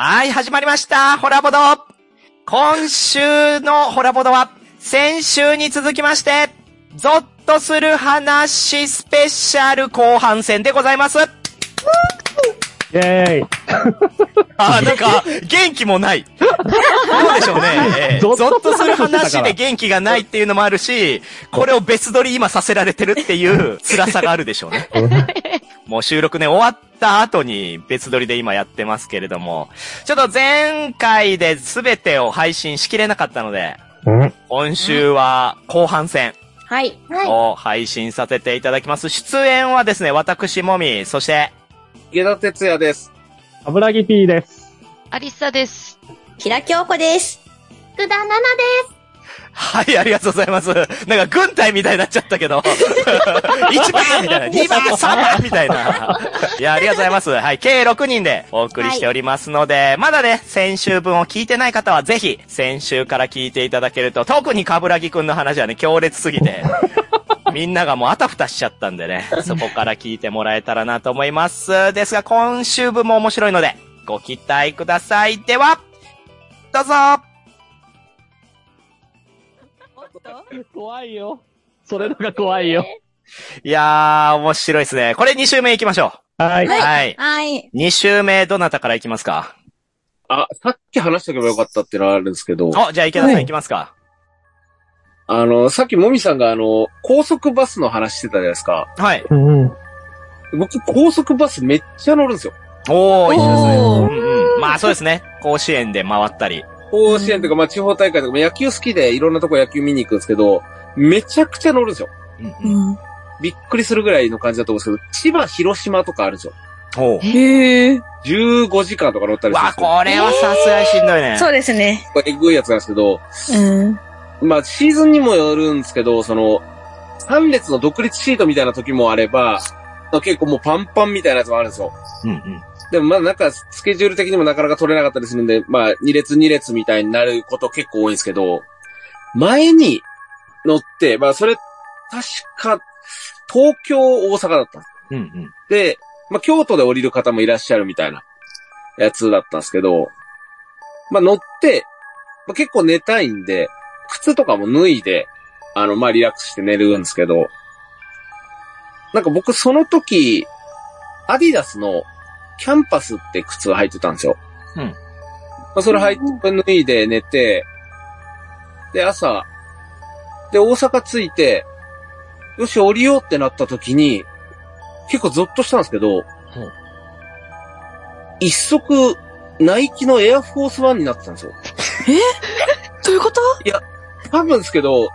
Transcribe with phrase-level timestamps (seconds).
[0.00, 1.18] はい、始まりました。
[1.18, 1.58] ホラボド。
[2.46, 6.50] 今週のホラボドは、先週に続きまして、
[6.94, 11.18] ゾッとする話スペシャル後半戦でございます。
[12.92, 13.46] イェーイ。
[14.56, 16.24] あー、なんか、元気もない。
[16.24, 17.62] どうでしょうね。
[17.98, 24.88] えー ゾゾッとする話話で元気がないっていうのもあるし、これを別撮り今させられてるっていう辛さがあるでしょうね。
[25.86, 29.68] もう収録ね、終わった後に別撮りで今やってますけれども、
[30.04, 36.32] ちょっと前回で全てを配信しきれなかったので、うん今週は後半戦
[36.66, 36.98] はい。
[37.26, 39.08] を配信させていただきます。
[39.08, 41.50] 出演はですね、私もみ、そして、
[42.10, 43.12] 池田哲也です。
[43.64, 44.72] 油木 P です。
[45.10, 45.98] アリサです。
[46.38, 47.38] キラ京子です。
[47.94, 48.98] 福田奈々で
[49.52, 50.68] はい、ありがとうございます。
[50.68, 52.60] なんか軍隊みたいになっちゃったけど。
[52.64, 56.18] 1番みたいな、2番、3番みたいな。
[56.58, 57.30] いや、ありがとうございます。
[57.30, 66.62] はい、計6人でお送りしておりますので、まだね、先週分を聞いてない方はぜひ、先週から聞いていただけると、特にかぶらぎくんの話はね、強烈すぎて、
[67.54, 71.92] みんながもうあたふたしちゃったんでね、そこから聞いてもらえたらなと思います。
[71.92, 75.38] ですが、今週分も面白いので、ご期待ください。
[75.38, 75.80] では、
[76.72, 76.92] どうぞ
[80.74, 81.40] 怖いよ。
[81.84, 82.84] それのが怖いよ。
[83.62, 85.14] いやー、面白いですね。
[85.14, 86.66] これ2週目行きましょはい。
[86.66, 86.68] う。
[86.70, 87.14] はい。
[87.18, 87.70] はい。
[87.74, 89.54] 2週目、どなたから行きますか？
[90.28, 93.94] あ、さっき話しておけばよかったっていうのはあるんですけど、お、じゃあ池田さん行きますか。
[95.30, 98.88] あの、さっきもみさんがあの、高速バスの話してたじゃないですか。
[98.96, 99.24] はい。
[99.28, 99.72] うんうん。
[100.58, 102.54] 僕、高速バスめっちゃ乗るんですよ。
[102.88, 103.78] おー、いいですね。
[103.78, 104.60] おーうんうん。
[104.60, 105.22] まあそうですね。
[105.42, 106.64] 甲子園で回ったり。
[106.90, 110.62] 甲子園とか、まあ地方大会とか、まあ野球好きでいろんなとこ野球見に行くんですけど、
[110.96, 112.08] めちゃくちゃ乗るんですよ。
[112.40, 112.92] うんうん。
[112.92, 112.98] ん。
[113.42, 116.54] びっくりするぐらいの感じだと思うんですけど、千葉、広島とかあるんですよ。
[116.96, 117.20] おう。
[117.20, 118.00] へえ。
[118.24, 119.86] 15時間とか乗ったりするんわ、ですよ。
[119.86, 121.36] これはさすがにしんどいね。
[121.38, 122.08] そうですね。
[122.14, 123.20] これえぐいやつなんですけど、
[123.52, 124.00] うん。
[124.40, 126.62] まあシーズンにもよるんですけど、その、
[127.28, 129.60] 3列の独立シートみたいな時もあれば、
[130.22, 131.92] 結構もうパンパンみたいなやつもあるんですよ。
[132.24, 132.62] うんうん。
[132.90, 138.62] でもまあなんかスケジュール的にもなかなか取れなかったりするんで、まあ2列2列みたいになること結構多いんですけど、
[139.34, 140.00] 前に
[140.64, 141.56] 乗って、まあそれ
[142.10, 142.24] 確
[142.56, 142.80] か
[143.52, 144.82] 東京、大阪だった。
[145.10, 145.50] うんうん。
[145.68, 145.98] で、
[146.30, 148.22] まあ京都で降りる方もいらっしゃるみたいな
[148.96, 150.08] やつだったんですけど、
[151.10, 151.84] まあ乗って、
[152.46, 153.68] まあ、結構寝たいんで、
[154.08, 155.26] 靴とかも脱いで、
[155.74, 157.48] あの、まあリラックスして寝るんですけど、
[159.14, 160.46] なんか僕その時、
[161.26, 162.02] アディダスの
[162.58, 164.36] キャンパスって靴を履いてたんですよ。
[164.76, 164.94] うんま
[165.76, 167.64] あ、それ履いて、脱いで寝て、
[168.92, 169.44] で、朝、
[170.50, 171.64] で、大阪着いて、
[172.58, 174.24] よし、降りようってなった時に、
[175.10, 176.24] 結構ゾッとしたんですけど、
[178.40, 179.16] 一足、
[179.60, 181.52] ナイキのエアフォースワンになってたんですよ。
[183.04, 183.40] どういうこと？
[184.28, 185.08] 多分ですけど、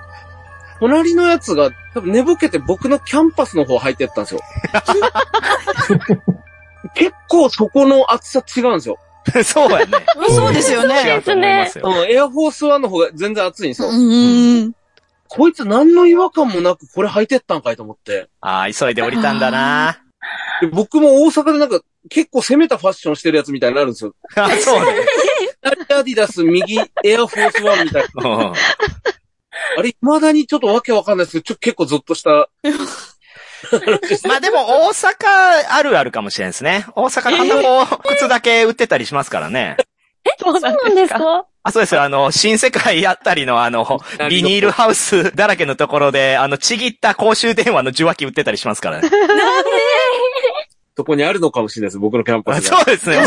[0.79, 4.41] 隣のやつが多分寝ぼけて僕のキャンパスの方履いてったんですよ。
[6.95, 8.97] 結構そこの厚さ違うんですよ。
[9.45, 10.05] そうやね。
[10.29, 11.17] そうですよ違ね。
[11.19, 11.83] うと思いますよ。
[11.87, 13.87] うんエアフォースワンの方が全然厚いんですよ。
[13.89, 14.73] うん。
[15.29, 18.27] こいつ何の違和感もなくこれ履いてったんかいと思って。
[18.41, 19.99] ああ、急いで降りたんだな。
[20.61, 24.13] で僕も大阪でなんか結構攻めたファッションしてるやつみたいになるんですよ。
[24.35, 25.05] あそうね。
[25.63, 28.53] 左 アディダス、右エアフォースワンみたいな。
[29.75, 32.49] うんあれ、未だにちょっとわけわかんないですけど、ちょっと結構ゾッとした。
[34.27, 35.15] まあでも大阪
[35.69, 36.85] あるあるかもしれんですね。
[36.95, 39.77] 大阪片方靴だけ売ってたりしますからね。
[40.39, 41.45] そうなんですか？
[41.63, 42.01] あ、そうですよ。
[42.03, 49.09] あの、新世界あたりのあの、ビニールハウスだらけのところで、あの、ちぎった公衆電話の受話器売ってたりしますからね。
[50.97, 52.77] そこにあるのかもしれないです、僕のキャンパスが。
[52.77, 53.17] そうですね。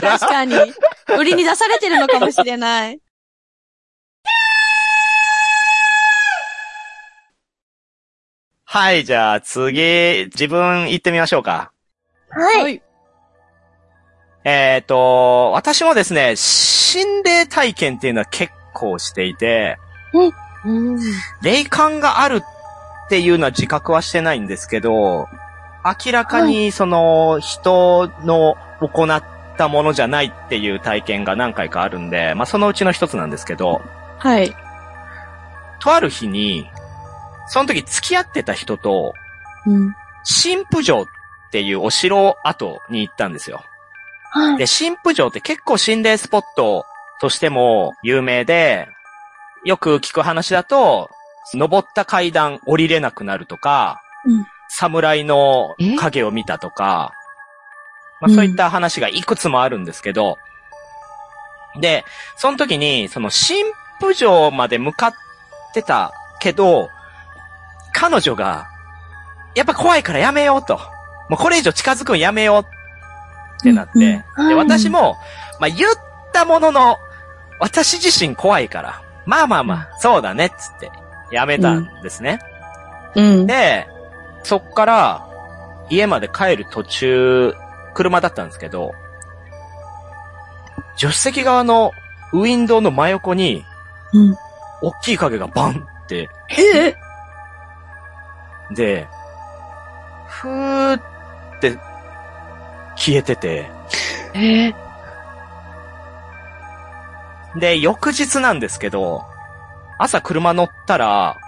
[0.00, 0.56] 確かに。
[1.16, 2.98] 売りに出されてるのかもしれない。
[8.74, 11.70] はい、じゃあ次、自分行ってみましょうか。
[12.28, 12.82] はい。
[14.42, 19.76] えっ、と、私もですね、心霊体験っていうのは結構していて、
[20.64, 20.98] うん。
[21.40, 25.28] 霊感があるっていうのは自覚はしてないんですけど、
[25.84, 29.22] 明らかにその人の行っ
[29.56, 33.82] たものじゃないっていう体験が何回かあるんで、まあそのうちの一つなんですけど、
[34.18, 34.52] はい。
[35.78, 36.68] とある日に、
[37.46, 39.14] その時付き合ってた人と、
[39.66, 39.94] うん。
[40.24, 41.06] 神父城っ
[41.50, 43.62] ていうお城跡に行ったんですよ。
[44.30, 44.58] はい。
[44.58, 46.86] で、神父城って結構心霊スポット
[47.20, 48.88] としても有名で、
[49.64, 51.10] よく聞く話だと、
[51.52, 57.12] 登った階段降りれなくなるとか、うん侍の影を見たとか、
[58.20, 60.36] まあ、そういった話がいくつもあるんですけど、
[61.80, 62.04] で、
[62.36, 63.64] その時に、その新
[64.00, 65.14] 婦城まで向かっ
[65.74, 66.90] てたけど、
[67.94, 68.68] 彼女が、
[69.54, 70.78] やっぱ怖いからやめようと。
[71.30, 75.16] もうこれ以上近づくんやめようってなって、うんうんで、はい私も、
[75.60, 75.90] まあ言っ
[76.32, 76.98] たものの、
[77.60, 80.90] 私自身怖いから、まあまあまあ、そうだねっつって、
[81.30, 82.40] やめたんですね。
[83.14, 83.46] うん。
[83.46, 83.86] で、
[84.42, 85.28] そっから、
[85.88, 87.54] 家まで帰る途中、
[87.94, 88.92] 車だったんですけど、
[90.96, 91.92] 助手席側の
[92.32, 93.64] ウィンドウの真横に、
[94.12, 94.36] うん。
[94.82, 96.94] 大きい影がバンって、え
[98.70, 99.06] で、
[100.28, 101.78] ふーって、
[102.96, 103.70] 消えてて、
[104.34, 107.60] えー？
[107.60, 109.24] で、翌日なんですけど、
[109.98, 111.38] 朝車乗ったら、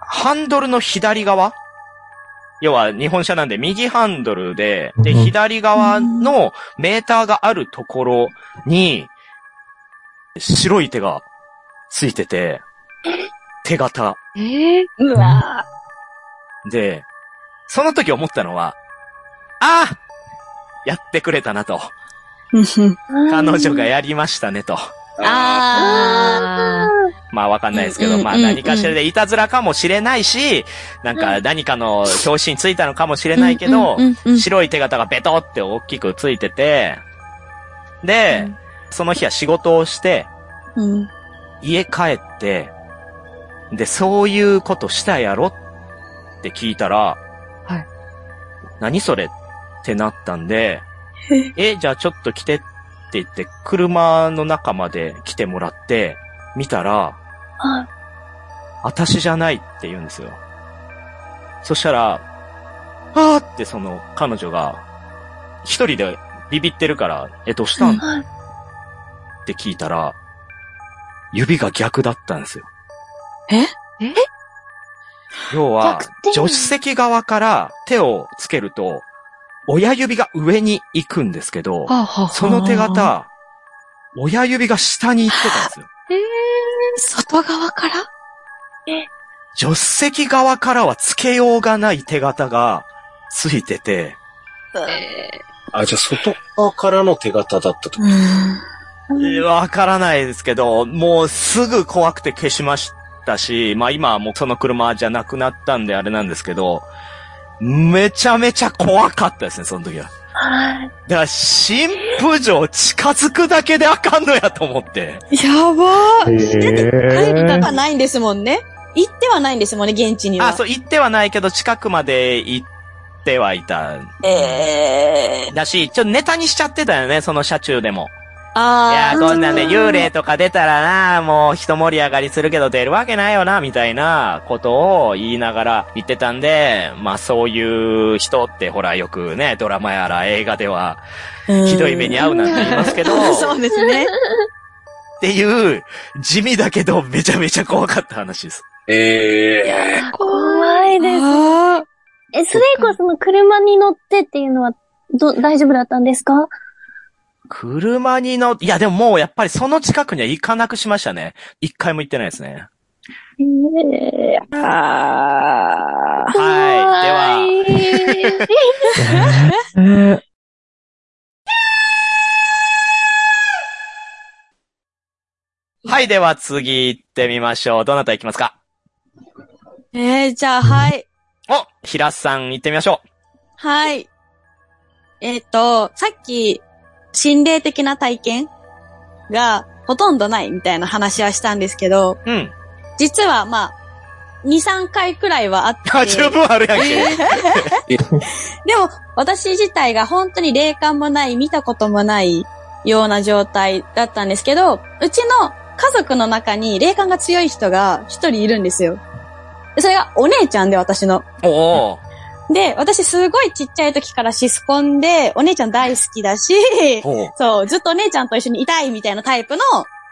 [0.00, 1.54] ハンドルの左側
[2.60, 5.24] 要は日本車なんで右ハンドルで、で、うん。
[5.24, 8.28] 左側のメーターがあるところ
[8.66, 9.06] に、
[10.38, 11.22] 白い手が
[11.90, 12.62] ついてて、
[13.64, 14.16] 手形。
[14.36, 15.64] えー、うわ
[16.70, 17.04] で、
[17.68, 18.74] その時思ったのは、
[19.60, 19.98] ああ
[20.86, 21.80] やってくれたなと。
[22.52, 22.94] ー
[23.30, 24.78] 彼女がやりましたねと。
[25.22, 26.88] あ
[27.32, 30.64] まあわかんないですけど、まあ何かしらでいたずらかもしれないし、
[31.02, 33.96] なんか何かの表紙についたのかもしれーないけど
[34.38, 36.98] 白い手形がベトって大きくついてて、
[38.04, 38.50] で、
[38.90, 40.26] その日は仕事をして、
[40.76, 41.08] うん。
[41.62, 42.70] 家帰って、
[43.72, 45.54] で、そういうことしたやろっ
[46.44, 47.16] て聞いたら、
[47.66, 47.86] はい。
[48.80, 49.28] 何それっ
[49.84, 50.82] てなったんで、
[51.56, 52.64] え、じゃあちょっと来てって
[53.14, 56.16] 言って、車の中まで来てもらって、
[56.54, 57.16] 見たら、
[57.58, 57.88] はい
[58.86, 60.30] 私じゃないって言うんですよ。
[61.62, 62.20] そしたら、
[63.14, 64.84] あーってその彼女が、
[65.64, 66.18] 一人で
[66.50, 68.24] ビビってるから、え、どうしたんはいっ
[69.46, 70.14] て聞いたら、
[71.32, 72.66] 指が逆だったんですよ。
[73.50, 73.64] え？
[75.52, 76.00] 要は
[76.32, 79.02] 助手席側から手をつけると、
[79.66, 83.26] 親指が上に行くんですけど、はあ、はあ、その手形、
[84.16, 85.86] 親指が下に行ってたんですよ。
[86.96, 87.94] 外側から？
[89.56, 92.84] 助手席側からはつけようがない手形が
[93.30, 94.16] ついてて、
[95.72, 98.02] あ、じゃあ外側からの手形だったと。
[98.02, 98.10] うん。
[98.10, 102.92] えーわからないですけど、もうすぐ怖くて消しまし
[103.24, 106.82] たし、まあ今はもうその車じゃなくなったんであれなんですけど、
[107.60, 110.10] めちゃめちゃ怖かったですね、その時は。
[110.32, 110.90] はい。
[111.08, 111.88] だから、新
[112.18, 115.18] 婦城近づくだけであかんのやと思って。
[115.30, 116.34] やばー。
[116.34, 118.60] え帰ったはないんですもんね。
[118.96, 120.48] 行ってはないんですもんね、現地には。
[120.48, 122.66] あ、そう、行ってはないけど、近くまで行っ
[123.24, 123.96] てはいた。
[124.24, 125.54] えー。
[125.54, 128.08] だし、ちょっとネタにしちゃってたよね、その車中でも。
[128.54, 129.16] いあー。
[129.16, 130.80] やー、こんなんで幽霊とか出たら
[131.16, 140.98] な、もう一盛り上がりするけど出るわけないよな、みたいなことを言いながら言ってたんで、まあそういう人ってほらよくね、ドラマやら映画では
[141.48, 144.04] うんひどい目に遭うなんて言いますけど、 そうですね。
[144.04, 144.06] っ
[145.20, 145.82] ていう
[146.20, 148.62] 地味だけどめちゃめちゃ怖かった話です。
[148.88, 151.22] ええ怖いです。
[151.24, 151.84] あー
[152.36, 154.72] え、それ以降その車に乗ってっていうのは、
[155.12, 156.48] ど、大丈夫だったんですか？
[157.48, 161.34] 車に乗っ、いやでももうやっぱりその近くには行かなくしましたね。
[161.60, 162.68] 一回も行ってないですね。
[163.38, 166.38] えー、あー。
[166.38, 167.74] はい。
[167.76, 167.82] で
[169.82, 170.22] は、は。
[175.86, 177.84] はい、では次行ってみましょう。
[177.84, 178.56] どなた行きますか？
[179.92, 181.06] えー、じゃあ、はい。
[181.48, 183.02] お平さん行ってみましょ
[183.56, 184.08] はい。
[185.20, 186.62] えっ、と、さっき、
[187.14, 188.48] 心霊的な体験
[189.30, 192.30] がほとんどないみたいな話はしたんですけど、う。
[192.30, 192.50] うん。
[192.98, 193.74] 実はまあ、
[194.44, 195.90] 2、3回くらいはあって。
[195.92, 197.96] あ、十分あるやんけ。
[197.96, 202.44] でも、私自体が本当に霊感もない、見たこともない
[202.84, 208.98] ような状態だったんですけど、うちの家族の中に霊感が強い人が一人いるんですよ。
[209.74, 211.24] でそれがお姉ちゃんで私の。
[211.42, 211.98] おお。
[212.50, 216.54] で、私すごいちっちゃい時からシスコンで、お姉ちゃん大好きだし。
[217.36, 219.62] そう、ずっとお姉ちゃんと一緒にいたいみたいなタイプの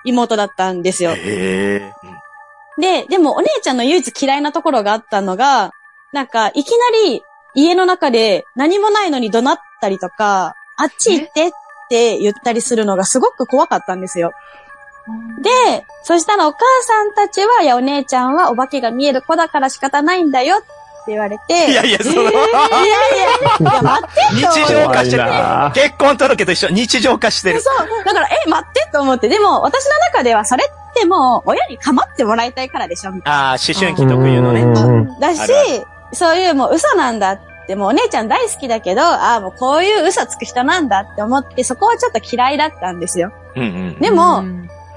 [0.04, 1.14] 妹だったんですよ。
[1.14, 5.72] で、でもお姉ちゃんの唯一嫌いなところがあったのが、
[6.12, 7.22] なんか、いきなり
[7.54, 11.50] 家の中で何もないのに怒鳴ったりとか、あっち行ってっ
[11.90, 14.32] て言ったりするのがすごく怖かったんですよ。
[15.42, 20.62] で、そしたらお母さんたちは、いや、お姉ちゃんはお化けが見える子だから仕方ないんだよっ
[21.10, 22.40] 言われて、いやいや、その、いやいや、
[23.60, 25.22] いや、待ってと思って日常化してる。
[25.74, 27.60] 結婚届と一緒、日常化してる。
[27.60, 28.04] そう。
[28.04, 29.28] だから、え、待ってと思って。
[29.28, 34.62] でも、私の中ではそれってもう、親に構ってもらいたいからでしょみたいああ、思春期特有のね。
[34.62, 35.18] うんな。
[35.20, 35.52] だし
[36.12, 43.32] そういうもう嘘なんだって、もうお姉ちゃん大好きだけど、ああ、もうこういう嘘つく人なんだって思って、そこはちょっと嫌いだったんですよ。
[43.56, 43.98] うんうん。
[43.98, 44.44] でも、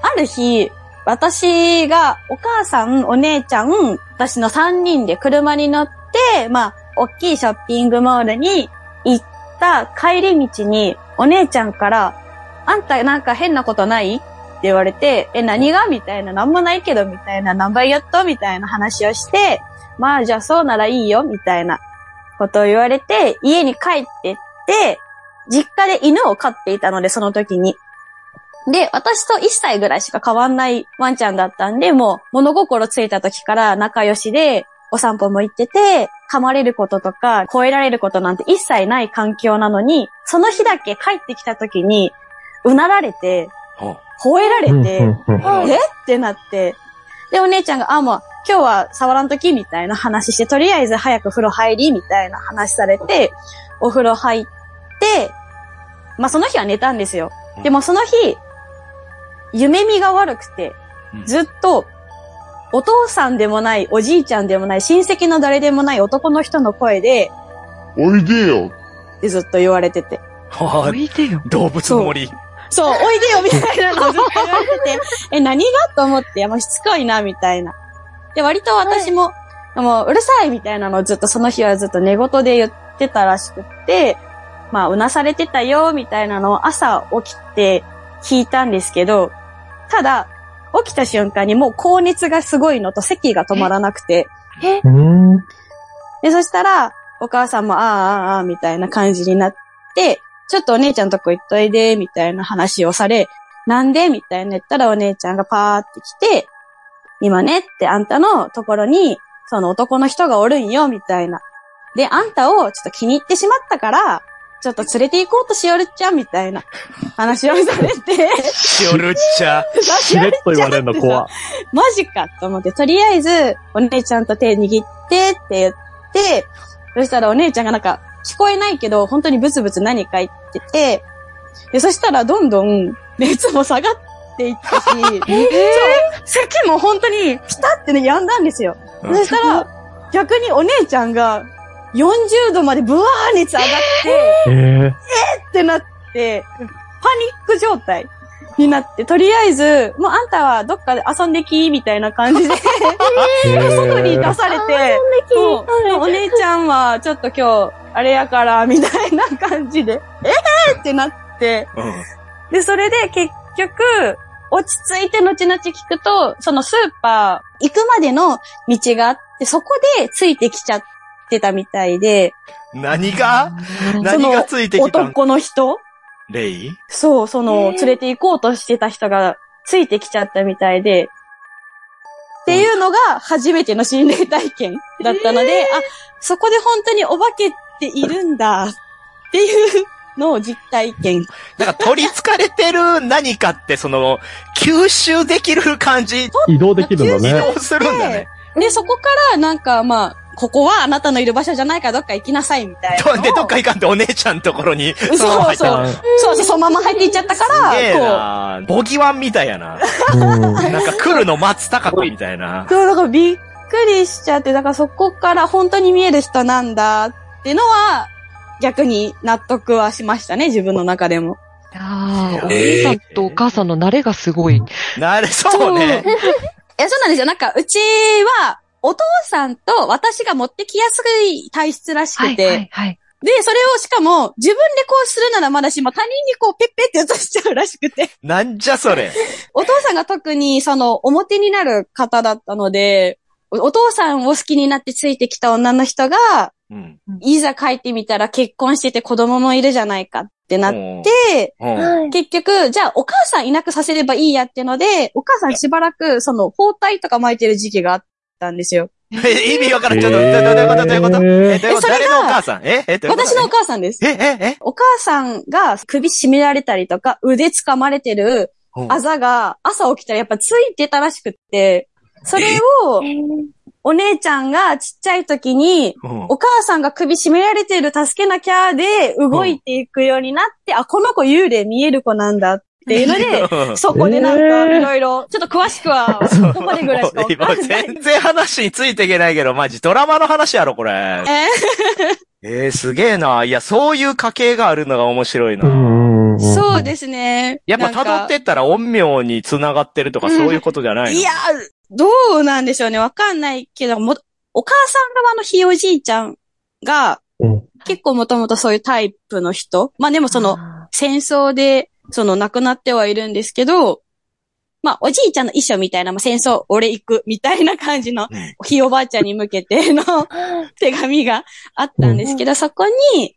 [0.02, 0.70] ある日、
[1.06, 3.70] 私が、お母さん、お姉ちゃん、
[4.14, 5.88] 私の3人で車に乗っ
[6.34, 8.68] て、まあ、大きいショッピングモールに
[9.04, 9.26] 行っ
[9.60, 12.20] た帰り道に、お姉ちゃんから、
[12.66, 14.16] あんたなんか変なことない？
[14.16, 14.24] って
[14.64, 15.86] 言われて、え、何が？
[15.86, 18.24] みたいな、なんもないけど、みたいな、何倍やっと？
[18.24, 19.62] みたいな話をして、
[19.98, 21.78] まあ、じゃあそうならいいよ、みたいな
[22.38, 24.36] ことを言われて、家に帰ってっ
[24.66, 24.98] て、
[25.48, 27.76] 実家で犬を飼っていたので、その時に。
[28.66, 42.12] で、私と1歳ぐらいしか変わんないワンちゃんだったんで、もう物心ついた時から仲良しで、お散歩も行ってて、噛まれることとか、吠えられることなんて一切ない環境なのに、その日だけ帰ってきた時に、
[42.64, 43.48] うなられて、
[44.22, 45.76] 吠えられて、え？
[45.76, 46.74] ってなって。
[47.30, 53.32] で、お姉ちゃんが、あ、もう、今日は触らんときみたいな話して、とりあえず早く風呂入りみたいな話されて、
[53.80, 54.48] お風呂入って、
[56.16, 57.30] まあ、その日は寝たんですよ。
[57.62, 58.36] でもその日、
[59.52, 60.74] 夢見が悪くて
[61.14, 61.86] う、んずっと、
[62.72, 67.30] お父さんでもない、おじいちゃんでもない、親戚の誰でもない男の人の声で、
[67.96, 68.70] おいでよ。
[69.18, 70.20] ってずっと言われてて。
[70.50, 71.42] はあいてよ。
[71.46, 72.30] 動物の森。
[72.70, 75.00] そう、おいでよみたいなのをずっと言われてて、
[75.36, 75.70] え、何が？
[75.94, 77.74] と思って、いや、もうしつこいな、みたいな。
[78.34, 79.32] で、割と私も、
[79.74, 84.16] もう、うるさいみたいなのをずっとその日はずっと寝言で言ってたらしくって、
[84.72, 87.84] まあ、うなされてたよ、みたいなのを朝起きて
[88.22, 89.32] 聞いたんですけど、
[89.90, 90.28] ただ、
[90.84, 94.26] 起きた瞬間にもう高熱がすごいのと咳が止まらなくて、
[94.84, 95.38] うん。
[96.22, 99.54] で、そしたら、お母さんも、ああ、ああ、ああ、みたいな感じになっ
[99.94, 103.26] て、ちょっとお姉ちゃんとこ行っといで、みたいな話をされ、
[103.66, 104.10] なんで？
[104.10, 106.48] みたいな言ったらお姉ちゃんがパーって来て、
[107.20, 109.18] 今ねってあんたのところに、
[109.48, 111.40] その男の人がおるんよ、みたいな。
[111.96, 114.22] で、あんたをちょっと気に入ってしまったから、
[114.62, 116.64] ちょっと連れて行こうとしよるっちゃ、みたいな。
[117.16, 119.64] 話をされて、しおるっちゃ。
[120.02, 121.26] しれっと言われるの怖。
[121.72, 125.74] マジかと思って、とりあえず、お姉ちゃんと手握ってって言っ
[126.12, 126.46] て、
[126.94, 131.04] そしたらお姉ちゃんがなんか、聞こえないけど、本当にブツブツ何か言ってて、
[131.72, 133.96] で、そしたらどんどん熱も下がっ
[134.36, 135.20] ていったし、 そう、
[136.24, 138.76] 咳も本当にピタってね、止んだんですよ。
[139.02, 139.16] うん。
[139.16, 139.66] そしたら、
[140.12, 141.44] 逆にお姉ちゃんが
[141.94, 143.68] 40度までブワー熱上がっ
[144.04, 144.10] て、
[144.48, 144.88] ええ
[145.48, 148.08] ってなって、パニック状態
[148.58, 152.54] になって、とりあえず、もうあんたはどっかで遊んできみたいな感じで、
[153.70, 162.02] 外に出されて、そうお姉ちゃんはちょっと今日、あれやから、みたいな感じで、えーってなって、うん。
[162.50, 164.18] で、それで結局、
[164.50, 168.38] 落ち着いて後々聞くと、そのスーパー行くまでの
[168.68, 170.82] 道があって、そこでついてきちゃっ
[171.28, 172.32] てたみたいで、
[172.74, 173.52] 何が？
[173.92, 175.06] そ何のがついてきたん？
[175.06, 175.78] 男の人？
[176.28, 176.72] レイ？
[176.88, 181.08] そう、その、連れて行こうとしてた人がついてきちゃったみたいで、っ
[182.46, 185.66] ていうのが初めての心霊体験だったので、あ、
[186.20, 188.64] そこで本当にお化けっているんだ。
[188.66, 188.74] っ
[189.32, 189.84] ていう
[190.16, 191.26] のを実体験。
[191.58, 194.18] なんか取り憑かれてる何かって、その、
[194.56, 197.32] 吸収できる感じ、移動できるんだ移ね。
[197.32, 198.28] 動するんだね。
[198.56, 203.22] で、そこからなんかまあ、ここはあなたのいる場所じゃないからどっか行きなさいみたいな。
[203.22, 208.02] で、どっか行かんとお姉ちゃんのところに、そうそのまま入ったそうそうそう、そのまま入っていっちゃったから、すげえこう。
[208.02, 209.78] なボギワンみたいやな。
[210.12, 212.66] うんなんか来るの松高子みたいな。
[212.68, 213.40] そう、だからびっく
[213.88, 218.08] りしちゃって、だからそこから本当に見える人なんだっていうのは、
[218.60, 221.38] 逆に納得はしましたね、自分の中でも。
[221.74, 224.62] ああ、お姉さんとお母さんの慣れがすごい。
[224.98, 226.04] なれ、そうね。
[226.78, 227.26] いや、そうなんですよ。
[227.26, 227.78] なんか、うち
[228.40, 232.98] は、お父さんと私が持ってきやすい体質らしはい、くて、はい、はい。
[233.22, 239.10] で、それをしかも、自分でこうするならまだしも、他人にこう、ペッペって移しちゃうらしくて、なんじゃそれ。
[239.54, 243.18] お父さんが特に、その、表になる方だったので、
[243.50, 247.00] おお父さんを好きになってついてきた女の人が、うん。
[247.20, 250.72] いざ帰ってみたら結婚してて子供もいるじゃないかってなっ
[251.02, 251.54] て。
[252.12, 258.04] 結局、じゃあお母さんいなくさせればいいやってので、お母さんしばらくその包帯とか巻いてる時期があっ
[258.38, 258.90] たんですよ。
[259.12, 260.00] え、意味わからん。
[260.00, 260.86] ちょっと、どういうこと？
[260.86, 261.24] どういうこと？
[261.24, 262.66] え、それが誰のお母さん？
[262.66, 264.04] ええ私のお母さんです。
[264.04, 264.56] え、え、え？
[264.60, 268.92] お母さんが首絞められたりとか腕掴まれてるうん。
[268.92, 271.88] あざが朝起きたらやっぱついてたらしくって、
[272.24, 272.46] それ
[272.84, 273.44] をえー
[273.88, 287.56] お姉ちゃんがちっちゃい時に、うんお母さんが首絞められてる助けなきゃで動いていくようになって、あ、この子幽霊見える子なんだっていうので、 そこでなんかいろいろ、ちょっと詳しくは、 そこまでぐらいしかかんない。
[287.62, 290.92] 全然話についていけないけど、マジドラマの話やろ、これ。
[290.92, 291.46] え？
[292.42, 293.44] えー、すげえな。
[293.44, 295.68] いや、そういう家系があるのが面白いな。
[295.68, 297.60] んそうですね。
[297.66, 301.30] やっぱ辿ってったら陰陽に繋がってるとかそういうことじゃないの、いや、
[301.90, 302.06] ど
[302.38, 302.98] うなんでしょうね。
[302.98, 304.16] わかんないけど、も、
[304.52, 306.36] お母さん側のひいおじいちゃん
[306.84, 309.92] が、うん結構もともとそういうタイプの人。
[309.98, 310.58] まあでもその、
[310.90, 314.02] 戦争で、その亡くなってはいるんですけど、
[314.82, 320.02] まあおじいちゃんの遺書みたいな、まあ戦争俺行くみたいな感じの、うんひいおばあちゃんに向けての
[320.80, 321.44] 手紙が
[321.76, 323.36] あったんですけど、そこに、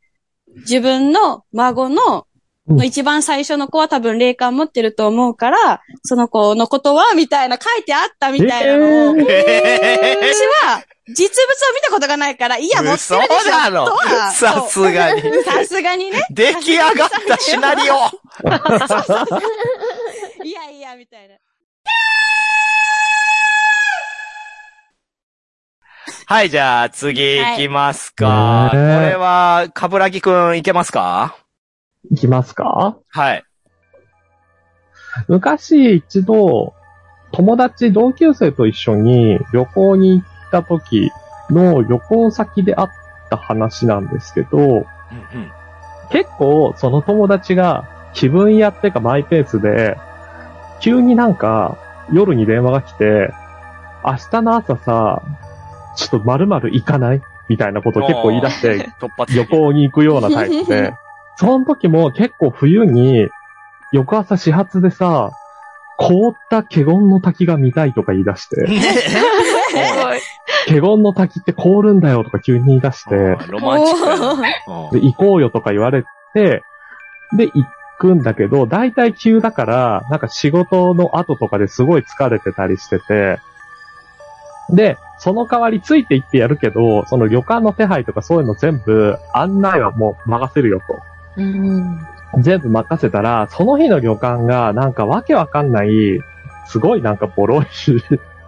[0.61, 2.23] 自分の孫の、うん
[2.69, 14.31] の一番最初の子は多分霊感持ってると思うから、その子のことは、みたいな書いてあったみたいなのを、ええ私は実物を見たことがないから、いや、持ってるでしょとは。
[14.31, 15.21] さすがに。
[15.43, 16.23] さすがにね。
[16.29, 17.95] 出来上がったシナリオ。
[20.43, 21.35] いやいや、みたいな。
[26.25, 28.27] はい、じゃあ次行きますか。
[28.27, 28.69] はい。
[28.69, 31.35] これは、かぶらぎくんいけますか？
[32.11, 32.97] いきますか？
[33.09, 33.43] はい。
[35.27, 36.73] 昔一度、
[37.31, 41.11] 友達、同級生と一緒に旅行に行った時
[41.49, 42.89] の旅行先であっ
[43.29, 44.85] た話なんですけど、うんうん。
[46.11, 49.97] 結構その友達が気分屋ってかマイペースで、
[50.81, 51.77] 急になんか
[52.11, 53.31] 夜に電話が来て、
[54.03, 55.21] 明日の朝さ、
[55.95, 57.21] ちょっと〇〇行かない？
[57.49, 58.89] みたいなことを結構言い出して、
[59.35, 60.93] 旅行に行くようなタイプで、
[61.39, 63.29] その時も結構冬に、
[63.93, 65.31] 翌朝始発でさ、
[65.97, 68.57] 凍った華厳の滝が見たいとか言い出して、
[70.67, 74.99] 華厳の滝って凍るんだよとか急に言い出して、ロマンチック。
[74.99, 76.03] で、行こうよとか言われ
[76.33, 76.61] て、
[77.31, 77.65] で、行
[77.99, 83.39] くんだけど、大体急だから、なんか仕事の後とかですごい疲れてたりしてて、
[84.71, 90.99] で、その代わりついて行ってやるけど、その旅館の手配とかそういうの全部、案内はもう任せるよと。
[91.37, 91.99] うん。
[92.39, 96.19] 全部任せたら、その日の旅館が、なんかわけわかんない、
[96.67, 97.65] すごいなんかボロい、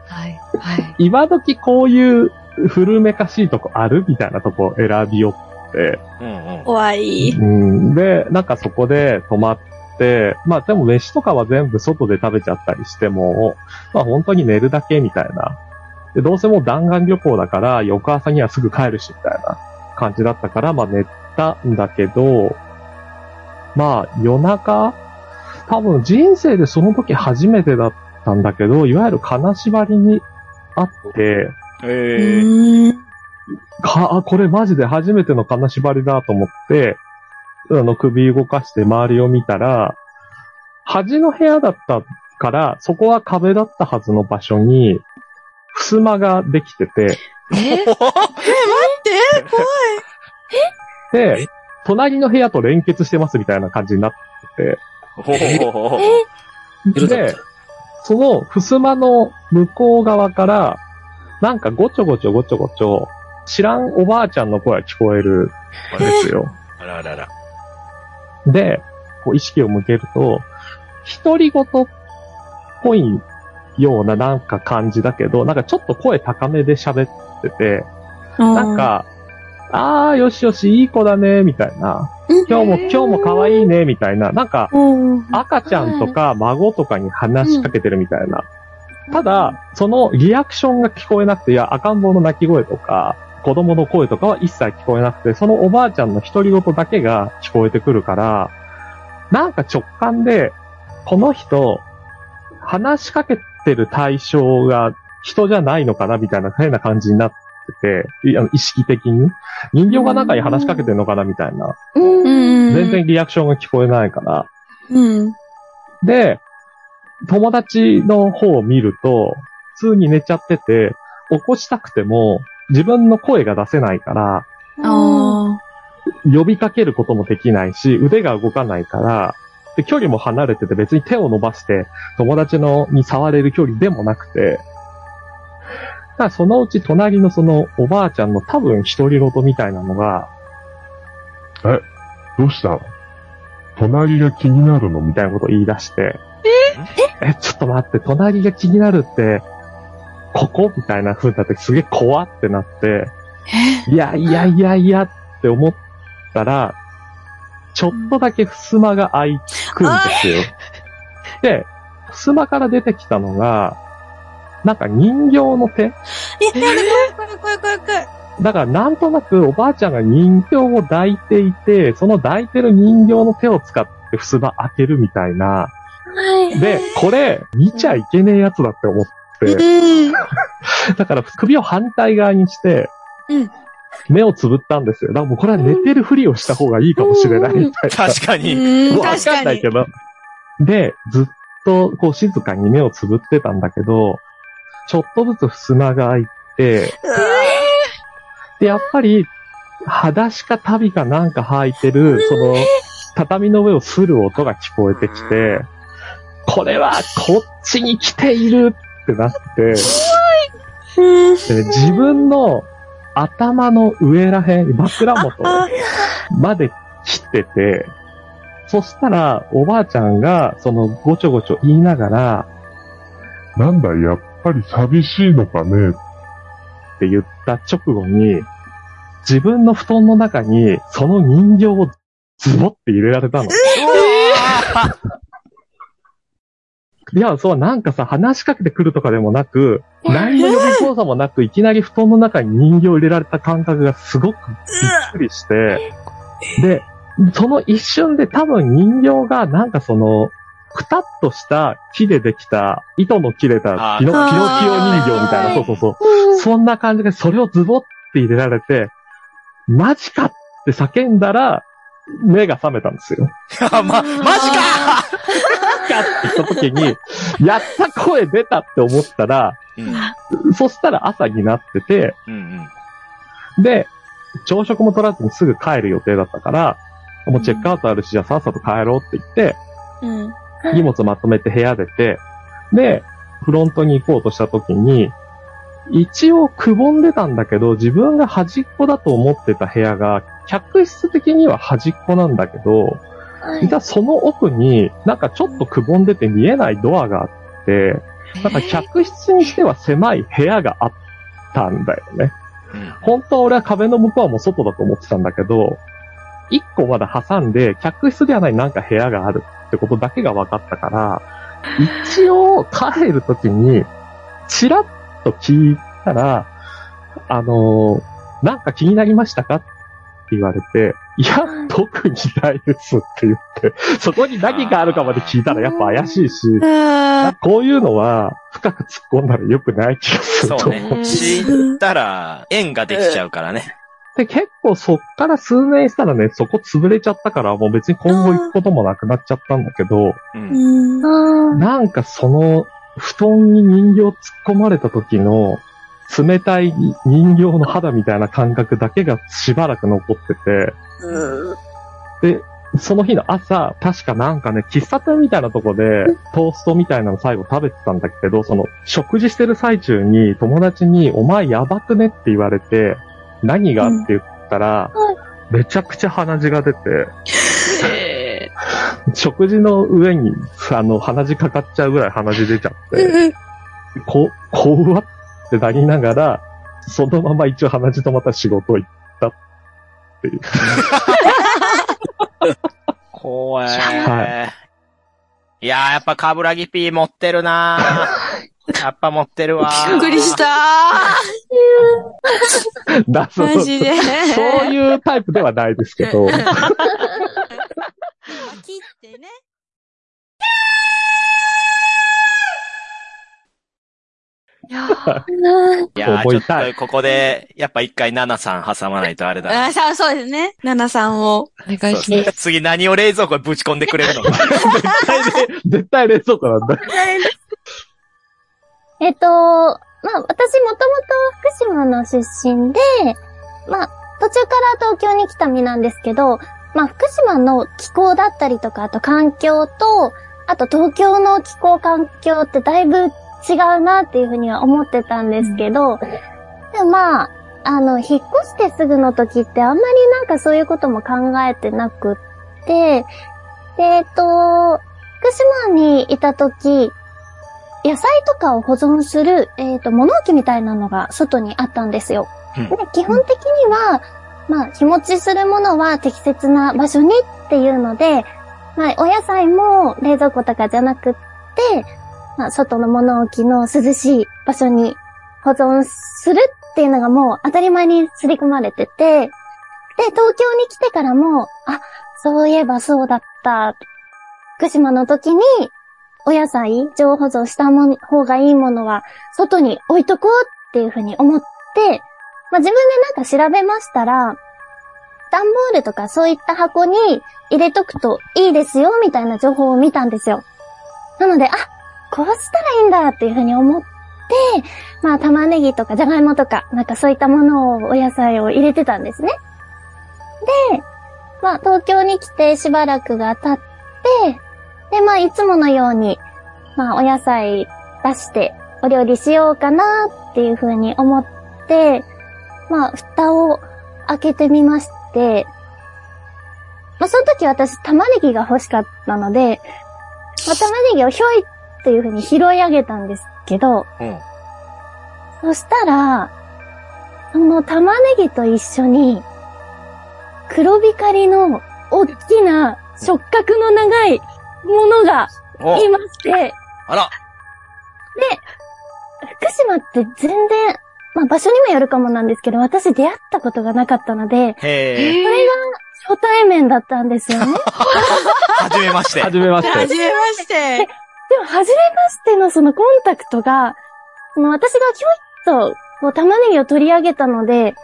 [0.07, 0.39] はい。
[0.59, 0.95] はい。
[0.99, 2.31] 今時こういう
[2.67, 5.35] 古めかしいとこあるみたいなとこ選びよ
[5.69, 6.63] って、うんうん。
[6.63, 7.31] 怖い。
[7.31, 9.59] うん、で、なんかそこで泊まっ
[9.97, 13.55] て、まあでも飯とかは全部外で食べちゃったりしても、
[13.93, 15.57] まあ本当に寝るだけみたいな。
[16.13, 19.57] で、どうせもう弾丸旅行だから、翌朝にはすぐ帰るし、みたいな
[19.95, 21.05] 感じだったから、まあ寝
[21.37, 22.55] たんだけど、
[23.75, 24.93] まあ夜中、
[25.67, 27.93] 多分人生でその時初めてだっ
[28.25, 30.21] たんだけど、いわゆる金縛りに
[30.75, 31.53] あって、う
[31.84, 32.41] えー。
[32.41, 33.12] ーん。
[33.81, 36.97] か、あこれマジで初めての金縛りだと思って、
[37.69, 39.95] あの、首動かして周りを見たら、
[40.84, 42.03] 端の部屋だった
[42.38, 44.99] から、そこは壁だったはずの場所に、
[45.75, 47.17] 襖ができてて、
[47.53, 47.86] え？
[51.38, 51.47] で、
[51.85, 54.11] 隣の部屋と連結してますみたいな感じになっ
[54.55, 54.77] て
[55.15, 55.33] ほほ
[55.71, 55.99] ほほ
[56.93, 57.35] て、で、
[58.03, 60.77] その襖の向こう側から、
[61.41, 63.07] なんかごちょごちょごちょごちょ、
[63.45, 65.51] 知らんおばあちゃんの声が聞こえる
[65.95, 66.53] んですよ。
[66.79, 67.27] あらあらあら。
[68.47, 68.81] で、
[69.23, 70.41] こう意識を向けると、
[71.23, 71.67] 独り言っ
[72.83, 73.21] ぽい
[73.77, 77.83] ようななんか感じだけど、なんかちょっと声高めで喋ってて、
[78.37, 79.05] なんか、
[79.71, 82.10] あー、よしよし、いい子だね、みたいな。
[82.49, 84.31] 今日も、今日も可愛いね、みたいな。
[84.31, 88.43] なんか、うん、赤ちゃんとか孫とかに話しかけてるみたいな。
[89.12, 98.49] ただ、そのリアクションが聞こえなくて、いや、赤ん坊の泣き声とか、子供の声とかは一切聞こえなくて、そのおばあちゃんの独り言だけが聞こえてくるから、
[99.31, 100.53] なんか直感で、
[101.05, 101.79] この人、
[102.60, 107.31] 話しかけてる対象が人じゃないのかなみたいな変な感じになっ
[107.71, 109.29] てて、いあの意識的に？
[109.73, 111.75] 人形が中に話しかけてるのかなみたいな。
[111.95, 112.73] うん。
[112.73, 114.45] 全然リアクションが聞こえないから。
[114.89, 115.34] うん。
[116.03, 116.39] で、
[117.27, 119.36] 友達の方を見ると、
[119.75, 120.93] 普通に寝ちゃってて、
[121.29, 124.45] 起こしたくても、自分の声が出せないから、
[124.84, 125.60] あ
[126.23, 129.36] 呼びかけることもできないし、腕が動かないから、
[129.77, 134.60] で、距離も離れてて別に手を伸ばして友達のに触れる距離でもなくて、
[136.21, 140.29] だからそのうち隣のそのおばあちゃんの多分独り言みたいなのが、
[142.38, 142.81] どうしたの？
[143.77, 145.01] 隣が気になるの？
[145.01, 146.19] みたいなことを言い出して、
[147.21, 147.34] え？
[147.41, 149.41] ちょっと待って、隣が気になるって、
[150.36, 150.71] ここ？
[150.77, 153.07] みたいな風になってすげえ怖ってなって、
[153.89, 155.10] いやいやいやいやっ
[155.41, 155.73] て思っ
[156.36, 156.75] たら、
[157.73, 159.39] ちょっとだけ襖が開
[159.73, 160.36] くんですよ。
[161.41, 161.65] で、
[162.12, 163.75] 襖から出てきたのが、
[164.63, 165.84] なんか人形の手？
[165.84, 166.82] え、やだ、
[167.15, 168.08] 怖い怖い怖い怖い。
[168.41, 175.67] だからなんとなくおばあちゃんが人形を抱いていて、その抱いてる人形の手を使って襖開けるみたいな。
[176.13, 176.60] はい。
[176.60, 179.06] で、これ見ちゃいけねえやつだって思っ
[179.39, 180.12] て、うん。
[180.95, 182.89] だから首を反対側にして
[183.30, 183.52] うん、
[184.10, 185.13] 目をつぶったんですよ。
[185.13, 187.95] だからもうこれは寝てるふりをした方がいいかもしれないみたいな。
[187.95, 188.56] 確かに。
[188.56, 189.69] うん、わ確かにかんないけ。
[189.69, 189.86] ど。
[190.60, 191.26] で、ずっ
[191.63, 194.19] とこう静かに目をつぶってたんだけど、
[194.91, 196.25] ちょっとずつ襖が開い
[196.58, 196.93] て、
[198.60, 199.25] で、やっぱり、
[199.86, 202.56] 裸足か旅かなんか履いてる、その、
[203.15, 205.62] 畳の上をする音が聞こえてきて、
[206.45, 206.91] これは
[207.25, 209.62] こっちに来ているってなって、
[211.54, 212.65] で自分の
[213.15, 215.41] 頭の上らへん、枕元、
[216.38, 216.69] まで
[217.06, 217.86] 来てて、
[218.67, 222.47] そしたら、おばあちゃんが、その、ごちょごちょ言いながら、
[223.56, 225.89] なんだ、やっぱり寂しいのかね。
[225.89, 225.93] っ
[226.99, 228.41] て言った直後に、
[229.21, 231.89] 自分の布団の中に、その人形を
[232.38, 233.49] ズボって入れられたの。
[237.13, 245.91] いや、そう、なんかさ、話しかけてくるとかでもなく、何の呼び操作もなく、いきなり布団の中に人形を入れられた感覚がすごくびっくりして、
[246.62, 246.84] で、
[247.34, 250.30] その一瞬で多分人形がなんかその、
[250.73, 255.89] くたっとした木でできた、糸の切れたピノピノキオ人形みたいな、はいそうそうそ
[256.36, 256.38] う。
[256.39, 258.89] そんな感じで、それをズボって入れられて、
[259.67, 260.34] マジかっ
[260.65, 261.63] て叫んだら、
[262.23, 263.29] 目が覚めたんですよ。
[263.71, 265.21] ま、マジか
[265.91, 266.97] かって言った時に、
[267.45, 270.53] やった声出たって思ったら、うん。
[270.53, 272.67] そしたら朝になってて、うん
[273.57, 273.63] うん。
[273.63, 273.88] で、
[274.45, 276.77] 朝食も取らずにすぐ帰る予定だったから、
[277.27, 279.55] もうチェックアウトあるし、じゃあさっさと帰ろうって言って、
[280.01, 280.34] うん。
[280.74, 282.17] 荷物まとめて部屋出て、
[282.74, 283.04] で、
[283.43, 285.12] フロントに行こうとした時に、
[285.89, 292.97] 一応くぼんでたんだけど、自分が端っこだと思ってた部屋が、客室的には端っこなんだけど、
[293.41, 293.67] はい。
[293.67, 298.00] じゃあその奥になんかちょっとくぼんでて見えないドアがあって、
[298.43, 300.91] なんか客室にしては狭い部屋があっ
[301.54, 302.32] たんだよね。
[302.74, 302.89] うん。
[303.02, 305.78] 本当は俺は壁の向こうはもう外だと思ってたんだけど、
[306.51, 311.21] 一個まだ挟んで、客室ではないなんか部屋があるってことだけが分かったから、
[312.05, 313.83] 一応帰るときに、
[314.47, 316.45] チラッと聞いたら、
[317.27, 318.11] あのー
[318.41, 319.65] なんか気になりましたかって
[320.31, 331.05] 言われて、いや、特にないですって言って、そこに何があるかまで聞いたらやっぱ怪しいし、あこういうのは深く突っ込んだら良くない気がするとそう思うね。
[331.05, 333.77] 知ったら、縁ができちゃうからね。
[334.21, 341.60] で、結構そっから数年したらね、そこ潰れちゃったから、もう別に今後行くこともなくなっちゃったんだけど、うん。
[341.60, 344.13] なんかその、布団に人形突っ
[344.45, 345.57] 込まれた時の、
[346.15, 346.71] 冷たい
[347.05, 350.73] 人形の肌みたいな感覚だけがしばらく残ってて、
[352.21, 352.41] で、
[352.77, 356.05] その日の朝、確かなんかね、喫茶店みたいなとこで、
[356.36, 362.97] トーストみたいなの最後食べてたんだけど、その、食事してる最中に友達に、お前やばくねって言われて、
[363.43, 363.88] 何が？
[363.88, 366.80] って言ったら、はいめちゃくちゃ鼻血が出て、
[367.86, 368.49] え
[369.13, 370.32] 食事の上に、
[370.71, 373.34] あの、鼻血かかっちゃうぐらい鼻血出ちゃって、
[374.06, 375.04] こ、怖っ
[375.49, 376.41] てなりながら、
[376.88, 379.34] そのまま一応鼻血止まった仕事行ったっ
[380.21, 380.39] ていう。
[383.12, 383.67] 怖い。
[383.67, 384.54] は
[385.62, 385.67] い。
[385.67, 388.30] やー、やっぱカブラギピー持ってるなー
[388.79, 389.91] やっぱ持ってるわー。
[389.91, 390.45] びっくりした
[393.07, 393.55] だそうー。
[393.57, 393.91] マジで。
[394.36, 396.27] そういうタイプではないですけど。
[396.27, 396.38] 切っ
[399.01, 399.27] てね。
[404.69, 405.23] いやー
[405.97, 409.65] いやー、ちょっとここで、やっぱ一回ナナさん挟まないとあれだな。
[409.65, 410.55] あそうそうですね。
[410.63, 411.41] ナナさんを。
[411.41, 412.34] お願いします。
[412.34, 414.31] 次何を冷蔵庫にぶち込んでくれるのか。
[414.47, 414.47] 絶
[415.05, 415.31] 対ね、
[415.65, 416.77] 絶対冷蔵庫なんだ。
[419.01, 420.77] えっと、まあ、私もともと
[421.57, 422.79] 福島の出身で、
[423.67, 426.37] まあ、途中から東京に来た身なんですけど、
[426.75, 430.13] まあ、福島の気候だったりとか、あと環境と、
[430.45, 435.97] あと東京の気候環境ってだいぶ違うなっていうふうには思ってたんですけど、
[436.71, 437.29] でもまあ、
[437.63, 443.03] あの、引っ越してすぐの時ってあんまりなんかそういうことも考えてなくって、
[443.77, 444.79] で、えっと、
[445.21, 445.31] 福
[445.67, 446.91] 島にいた時、
[447.83, 452.27] 野菜とかを保存する、えっ、と、物置みたいなのが外にあったんですよ。
[452.57, 454.01] うんで、基本的には、
[454.47, 457.13] まあ、日持ちするものは適切な場所に
[457.45, 458.25] っていうので、
[458.75, 461.85] まあ、お野菜も冷蔵庫とかじゃなくって、
[462.37, 464.95] まあ、外の物置の涼しい場所に
[465.43, 466.39] 保存する
[466.71, 469.27] っていうのがもう当たり前に刷り込まれてて、
[469.97, 471.81] で、東京に来てからも、あ、
[472.23, 473.75] そういえばそうだった。
[474.57, 475.41] 福島の時に、
[476.25, 479.03] お野菜、常保存したも方がいいものは、
[479.36, 480.31] 外に置いとこう
[480.69, 482.01] っていうふうに思って、
[482.51, 482.75] まあ、自分で
[483.15, 484.36] なんか調べましたら、
[485.31, 486.97] 段ボールとかそういった箱に
[487.49, 490.43] 入れとくといいですよ、みたいな情報を見たんですよ。
[491.19, 491.49] なので、あ、
[492.12, 493.88] こうしたらいいんだっていうふうに思って、
[495.01, 499.29] まあ、玉ねぎとかじゃがいもとか、なんかそういったものを、お野菜を入れてたんですね。
[500.71, 500.84] で、
[501.41, 504.41] まあ、東京に来てしばらくが経って、
[504.91, 506.19] で、まあ、いつものように、
[506.75, 507.67] まあ、お野菜
[508.04, 509.84] 出して、お料理しようかな
[510.32, 511.25] っていうふうに思っ
[511.67, 512.04] て、
[512.69, 513.60] まあ、蓋を
[514.08, 515.45] 開けてみまして、
[516.99, 519.62] まあ、その時私、玉ねぎが欲しかったので、
[520.47, 524.19] まあ、玉ねぎをひょいっていうふうに拾い上げたんですけど、うん。
[525.41, 526.32] そしたら、
[527.32, 529.23] その玉ねぎと一緒に、
[530.49, 534.21] 黒光りの大きな触覚の長い
[534.63, 535.28] ものが
[535.60, 536.54] おいまして、
[536.88, 537.10] あら
[539.41, 540.76] 福島って全然、
[541.15, 545.24] まあ場所にもよるかもなんですけど、私出会ったことがなかったので、へえ。
[545.24, 545.52] それが
[546.08, 547.54] 初対面だったんですよね。
[547.58, 549.21] はじめまして。
[549.21, 549.78] はじめまして。
[549.80, 550.78] はじめまして。
[550.78, 550.88] で
[551.38, 553.76] も、初めましてのそのコンタクトが、
[554.34, 557.76] その私がひょいっと、こう玉ねぎを取り上げたので、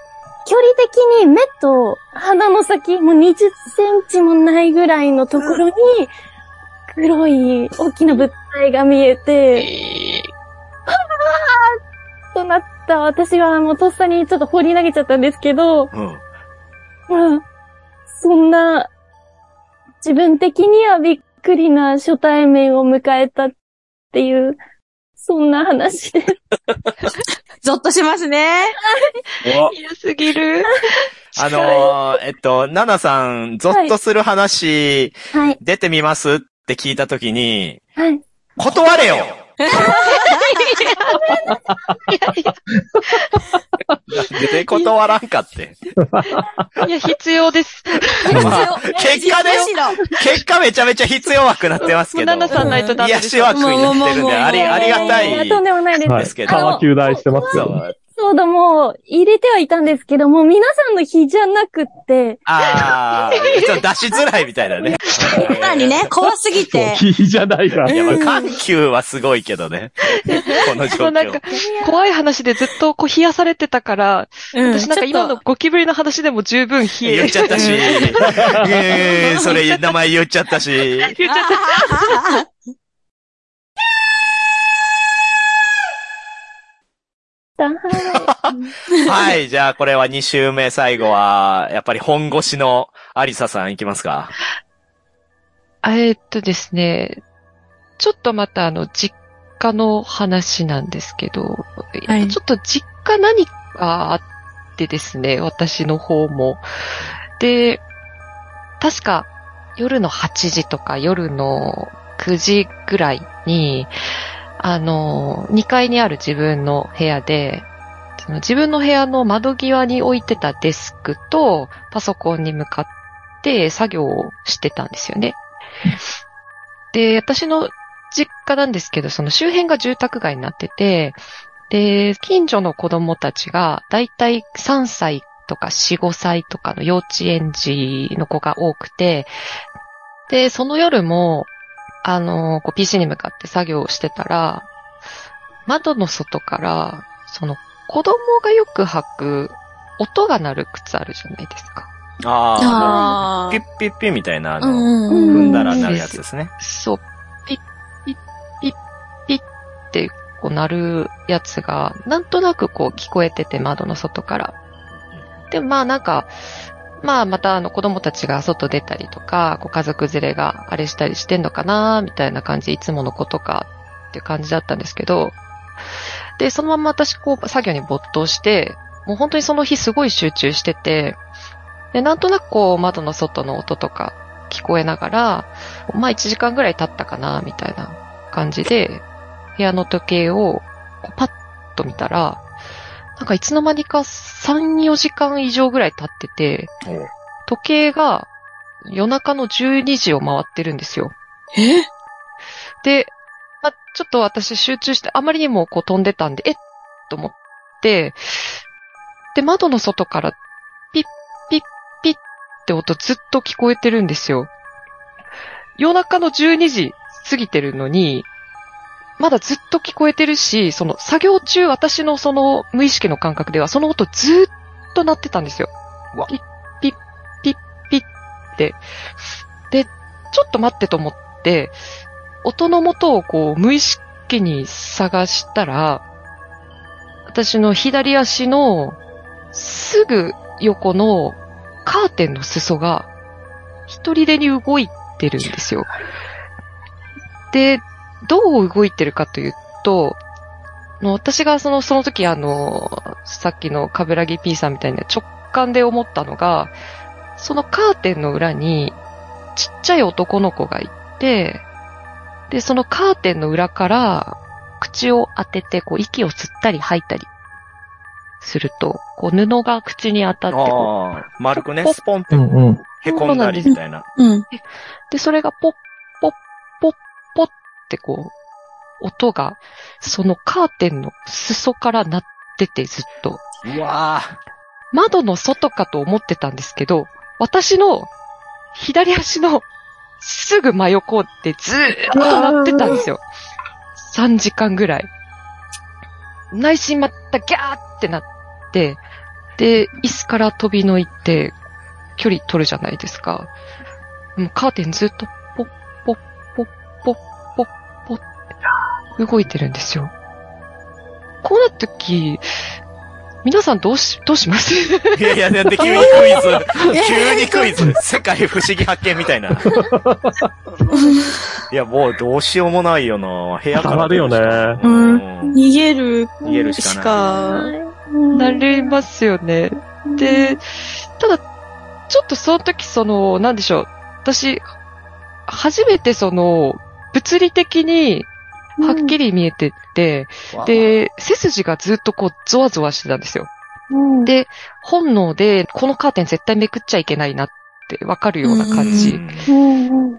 [0.47, 3.35] 距離的に目と鼻の先、もう20
[3.75, 5.73] センチもないぐらいのところに、
[6.97, 9.57] 黒い大きな物体が見えて、
[10.85, 15.89] はぁーとなった私はもうとっさにちょっと放り投げちゃったんですけど、うん。
[17.07, 17.41] まあ、
[18.19, 18.89] そんな、
[20.03, 23.51] 自分的にはびっくりな初対面を迎えたっ
[24.11, 24.57] ていう、
[25.15, 26.25] そんな話で。
[27.61, 28.63] ゾッとしますね。
[29.55, 30.63] お嫌すぎる。
[31.39, 36.33] あのー、えっと、ナナさん、ゾッとする話、はい、出てみます？
[36.35, 38.21] って聞いたときに、はい。
[38.57, 39.15] 断れよ
[39.57, 39.65] な
[44.23, 45.75] んで断らんかって。
[46.87, 47.83] いや、必要です。
[48.43, 49.51] まあ結果ね
[50.21, 52.25] 結果めちゃめちゃ必要枠なってますけど。
[52.25, 53.27] ナナさんないとダメです。
[53.27, 56.11] 癒し枠になってるんで、あり、ありがたいとんでもないです。
[56.11, 56.23] はい。
[56.23, 56.55] ですけど。
[56.55, 57.95] 川球大してますよ。
[58.27, 58.31] そう。
[58.31, 64.97] そうだ、もう、入れてはいたんですけど、もう皆さんの日じゃなくって、あー、ちょっと出しづらいみたいなね。
[65.61, 66.97] 単にね、怖すぎそうて。
[67.05, 67.85] いいじゃないか。
[67.91, 69.91] いや、まあ、緩急はすごいけどね。
[70.67, 77.15] この状もうなんか況。、怖い話でずっとこう冷やされてたから、うん私なんか今のゴキブリの話でも十分冷え。
[77.17, 80.71] 言っちゃったし、え ー、それ名前言っちゃったし。
[80.71, 82.51] 言っちゃった。
[89.09, 94.29] はい、じゃあこれは2週目最後は、やっぱり本腰のアリサさんいきますか。
[95.81, 97.23] あえーっとですね、
[97.97, 99.15] ちょっとまたあの、実
[99.57, 101.65] 家の話なんですけど、
[102.07, 104.21] やっぱちょっと実家何かあっ
[104.75, 106.57] てですね、私の方も。
[107.39, 107.81] で、
[108.79, 109.25] 確か
[109.77, 113.87] 夜の8時とか夜の9時ぐらいに、
[114.59, 117.63] あの、2階にある自分の部屋で、
[118.19, 122.85] その自分の部屋の窓際に置いてたデスクとパソコンに向かっ
[123.43, 125.33] て作業をしてたんですよね。
[126.93, 127.69] で、私の
[128.11, 131.13] 実家なんですけど、その周辺が住宅街になってて、
[131.69, 139.27] で、近所の子供たちが、だいたい3歳とか4、5歳とかの幼稚園児の子が多くて、
[140.29, 141.45] で、その夜も、
[142.09, 144.63] あの、こう PC に向かって作業をしてたら、
[145.65, 147.57] 窓の外から、その
[147.89, 149.51] 子供がよく履く
[149.99, 151.85] 音が鳴る靴あるじゃないですか。
[152.23, 154.59] あー、あピッピッピッみたいな、ああ。
[154.61, 156.49] の、踏んだらなるやつですね。
[156.61, 156.99] そう、
[157.45, 157.57] ピッ、
[158.05, 158.17] ピッ、
[158.61, 158.73] ピッ、
[159.27, 164.53] ピッってこう鳴るやつが、なんとなくこう聞こえてて、窓の外から。
[165.51, 166.25] で、まあなんか、
[167.03, 173.67] まあまたあの子供たちが外出たりとか、こう家族連れがあれしたりしてんのかな、みたいな感じいつものことか
[174.09, 175.31] って感じだったんですけど、
[176.39, 181.15] で、そのまま私こう作業に没頭して、もう本当にその日すごい集中してて、
[181.93, 184.13] で、なんとなくこう窓の外の音とか
[184.49, 185.45] 聞こえながら、
[185.93, 187.91] まあ1時間ぐらい経ったかな、みたいな
[188.31, 189.01] 感じで、
[189.57, 190.61] 部屋の時計を
[191.01, 191.31] こうパッ
[191.75, 192.41] と見たら、
[193.17, 196.67] なんかいつの間にか3、4時間以上ぐらい経ってて、
[197.47, 198.27] 時計が
[198.85, 201.11] 夜中の12時を回ってるんですよ。
[201.57, 201.81] え？
[202.83, 203.07] で、
[203.63, 206.51] まあ、ちょっと私集中して、あまりにもこう飛んでたんで、え？
[206.51, 206.55] っ
[207.09, 207.31] と思っ
[207.81, 208.13] て、
[209.35, 210.33] で、窓の外から
[210.93, 211.03] ピッ
[211.49, 211.61] ピッ
[212.03, 212.17] ピッっ
[212.65, 214.47] て音ずっと聞こえてるんですよ。
[215.77, 216.93] 夜中の12時
[217.29, 218.23] 過ぎてるのに、
[219.19, 224.47] まだずっと聞こえてるし、その作業中私のその無意識の感覚ではその音ずっ
[224.93, 225.69] と鳴ってたんですよ。
[226.29, 226.39] ピッ
[226.81, 226.93] ピッ
[227.43, 227.55] ピッ
[227.89, 228.75] ピッって。
[229.71, 231.71] で、ちょっと待ってと思って、
[232.43, 236.03] 音の元をこう無意識に探したら、
[237.25, 238.93] 私の左足の
[239.51, 241.33] すぐ横の
[241.85, 243.07] カーテンの裾が
[243.87, 245.85] 一人でに動いてるんですよ。
[247.51, 247.79] で、
[248.27, 249.53] どう動いてるかという
[249.83, 250.15] と、
[251.01, 256.69] の私がその、その時あの、さっきのカブラギ P さんみたいな直感で思ったのが、
[257.37, 258.93] そのカーテンの裏に
[259.55, 261.61] ちっちゃい男の子がいて、
[262.49, 264.37] で、そのカーテンの裏から
[264.79, 267.23] 口を当てて、こう息を吸ったり吐いたり
[268.41, 272.79] すると、こう布が口に当たってこう、丸くね、スポンってうんうん。
[273.01, 274.03] へこんだりみたいな。
[274.17, 274.45] うん。
[275.11, 275.73] で、それがポッ
[277.87, 278.29] ってこ
[279.01, 279.57] う、音が、
[280.01, 282.23] そのカーテンの裾から鳴っ
[282.57, 283.39] ててずっと。
[283.65, 284.21] うわ
[284.93, 287.07] 窓の外かと思ってたんですけど、
[287.39, 288.07] 私の
[288.75, 289.61] 左足の
[290.19, 293.19] すぐ真横ってずーっと鳴ってたんですよ。
[294.15, 295.05] 3時間ぐらい。
[296.53, 298.23] 内心またギャーってなっ
[298.71, 298.97] て、
[299.57, 301.53] で、椅子から飛びのいて、
[302.15, 303.47] 距離取るじゃないですか。
[304.37, 305.67] もうカーテンずっとポッ
[306.05, 306.17] ポッ
[306.55, 306.67] ポッ
[307.03, 307.36] ポッ
[309.19, 310.11] 動いてるんですよ。
[311.43, 312.39] こうなった時、
[313.45, 314.73] 皆さんどうし、どうします？
[314.73, 316.65] ーいやいや、で、急にクイズ。
[317.07, 317.93] 急にクイズ。
[318.01, 319.49] 世界不思議発見みたいな。
[321.71, 323.61] いや、もうどうしようもないよな。
[323.63, 325.53] 部屋からたまるよねううんん。
[325.53, 327.63] 逃げる逃げるしか。
[328.11, 329.71] なりますよね。
[330.17, 330.57] で、
[331.19, 333.87] ただ、ちょっとその時その、なんでしょう。
[334.23, 334.61] 私、
[335.45, 336.75] 初めてその、
[337.13, 338.25] 物理的に、
[338.79, 340.27] はっきり見えてって、
[340.65, 343.47] で、背筋がずっとこう、ゾワゾワしてたんですよ。
[343.89, 344.47] うん、で、
[344.83, 347.49] 本能で、このカーテン絶対めくっちゃいけないなっ
[347.89, 349.19] てわかるような感じ。
[349.49, 350.17] うんうん。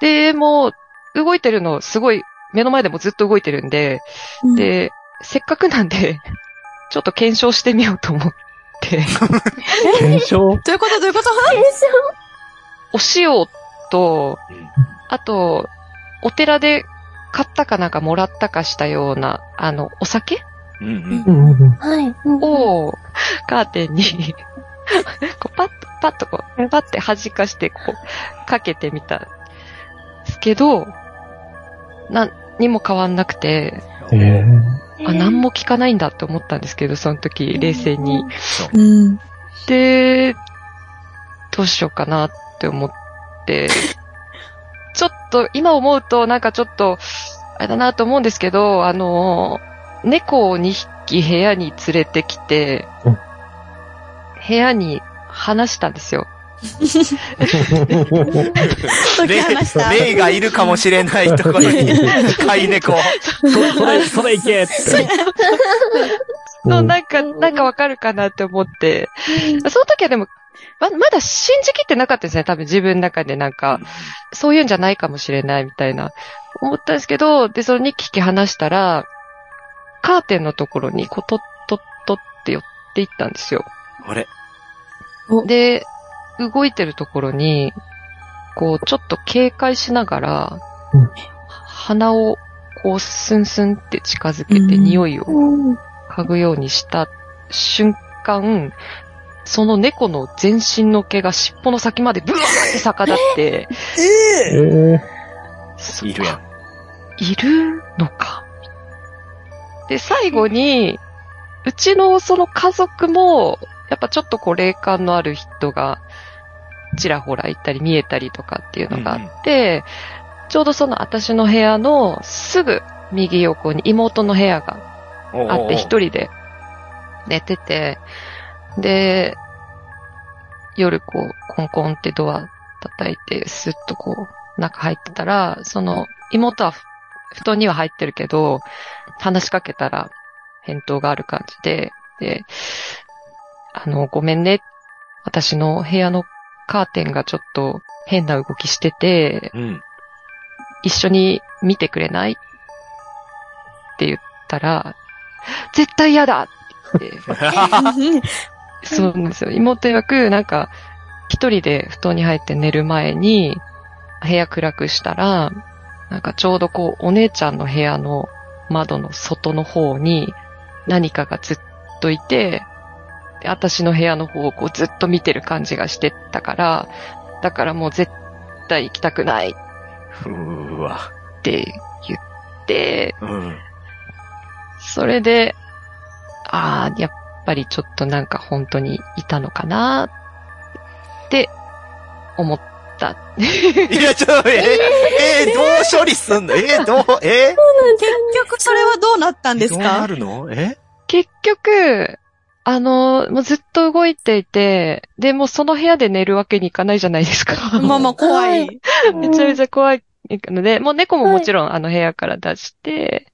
[0.00, 0.72] で、もう、
[1.14, 4.00] 動いてるの、すごい、目の前でもずっと動いてるんで、
[4.42, 4.90] うん、で、
[5.22, 6.18] せっかくなんで、
[6.90, 8.32] ちょっと検証してみようと思っ
[8.82, 8.98] て、
[9.98, 10.38] 検証？
[10.38, 11.00] どういうこと？
[11.00, 11.30] どういうこと？
[12.94, 13.46] お塩
[13.90, 14.68] とうん、
[15.08, 15.68] あと、
[16.22, 16.84] お寺で
[17.32, 20.44] 買ったかなんかもらったかしたような、あの、お酒？
[20.80, 21.54] うんうん。
[21.60, 21.70] うん。
[21.70, 22.14] はい。
[22.24, 22.98] うんを、
[23.48, 24.04] カーテンに、
[25.40, 29.26] こうパッと、パッとこう、パッて弾かして、こう、かけてみたんで
[30.26, 30.86] すけど、
[32.10, 34.44] なんにも変わんなくて、ええ
[35.06, 38.24] あ、何も効かないんだって思ったんですけど、その時、冷静に。
[38.72, 39.20] うん。
[39.66, 40.34] で、
[41.50, 42.92] どうしようかなって思っ
[43.46, 43.68] て、
[45.32, 46.98] と、今思うと、なんかちょっと、
[47.58, 49.60] あれだなと思うんですけど、あの、
[50.04, 50.72] 猫を2
[51.06, 53.18] 匹部屋に連れてきてうん、
[54.46, 56.26] 部屋に離したんですよ。
[56.62, 57.16] 解き
[59.40, 59.90] 放した。
[59.90, 61.68] 霊霊がいるかもしれないところに、
[62.46, 62.94] 飼い猫。
[63.42, 64.72] そそれ、それいけって。
[64.80, 65.06] そう
[66.64, 69.08] うんなんか、なんかわかるかなって思って、
[69.68, 70.28] その時はでも、
[70.82, 72.42] ま、まだ信じきってなかったですね。
[72.42, 73.78] 多分自分の中でなんか、
[74.32, 76.10] そういうんじゃないかもしれないみたいな、
[76.60, 79.04] 思ったんですけど、で、その2匹離したら、
[80.02, 82.62] カーテンのところに、こう、とっとっとって寄っ
[82.94, 83.64] ていったんですよ。
[84.04, 84.26] あれ？
[85.46, 85.84] で、
[86.40, 87.72] 動いてるところに、
[88.56, 90.58] こう、ちょっと警戒しながら
[90.92, 91.10] うん、
[91.68, 92.36] 鼻を、
[92.82, 94.84] こう、スンスンって近づけて、うん。
[94.84, 95.78] 匂いをうん
[96.10, 97.08] 嗅ぐようにした
[97.50, 98.72] 瞬間、
[99.44, 103.68] その猫の全身の毛が尻尾の先までブワーって逆立って、
[103.98, 105.00] ええ
[106.04, 106.40] いるやん。
[107.18, 108.44] いるのか。
[109.88, 110.98] で、最後に、
[111.66, 113.58] うちのその家族も、
[113.90, 116.00] やっぱちょっとこう霊感のある人が、
[116.96, 119.84] ちらほらいたり見えたりとかっていうのがあって、
[120.48, 122.82] ちょうどその私の部屋のすぐ
[123.12, 126.28] 右横に妹の部屋がおうおうあって一人で
[127.26, 127.98] 寝てて、
[128.78, 129.36] で、
[130.76, 132.48] 夜こう、コンコンってドア
[132.80, 136.82] 叩いて、スッとこう、中入ってたら、その、妹はふ
[137.34, 138.60] 布団には入ってるけど、
[139.18, 140.10] 話しかけたら
[140.62, 142.44] 返答がある感じで、で、
[143.72, 144.60] あの、ごめんね。
[145.24, 146.24] 私の部屋の
[146.66, 149.80] カーテンがちょっと変な動きしてて、うん。
[150.82, 152.32] 一緒に見てくれない？
[152.32, 152.34] っ
[153.98, 154.18] て言っ
[154.48, 154.94] たら、
[155.74, 158.28] 絶対嫌だって言って、
[158.82, 159.50] そうなんですよ。
[159.50, 160.70] 妹曰く、なんか、
[161.28, 163.56] 一人で布団に入って寝る前に、
[164.22, 165.52] 部屋暗くしたら、
[166.10, 168.28] なんかちょうどこう、お姉ちゃんの部屋の
[168.68, 170.32] 窓の外の方に
[170.86, 171.58] 何かがずっ
[172.00, 172.62] といて、
[173.40, 176.88] で私の部屋の方をこうずっと見てる感じがしてたから、
[177.42, 178.10] だからもう絶
[178.68, 179.52] 対行きたくないっ
[180.26, 181.00] うーわ。
[181.42, 181.74] て
[182.06, 183.58] 言って、うん。
[184.80, 185.54] それで、
[186.44, 187.10] ああ、やっ
[187.44, 190.08] ぱりちょっとなんか本当にいたのかな
[191.26, 191.48] って
[192.36, 192.60] 思っ
[192.98, 193.16] た。
[193.38, 194.62] いや、ちょっと、えー、
[195.48, 195.64] えーどう
[195.98, 196.54] 処理すんの？
[196.54, 197.56] えー、どう、え
[197.98, 198.10] 結
[198.44, 200.48] 局それはどうなったんー、ですどうなかるの？
[200.52, 200.78] え
[201.08, 202.18] 結局、
[202.64, 207.80] あの、もうずっと動いていて、で、もうその部屋で寝るわけにいかないじゃないですか。
[207.80, 208.80] まあまあ怖い。
[209.14, 213.26] めちゃめちゃ怖いので、もう猫ももちろんあの部屋から出して、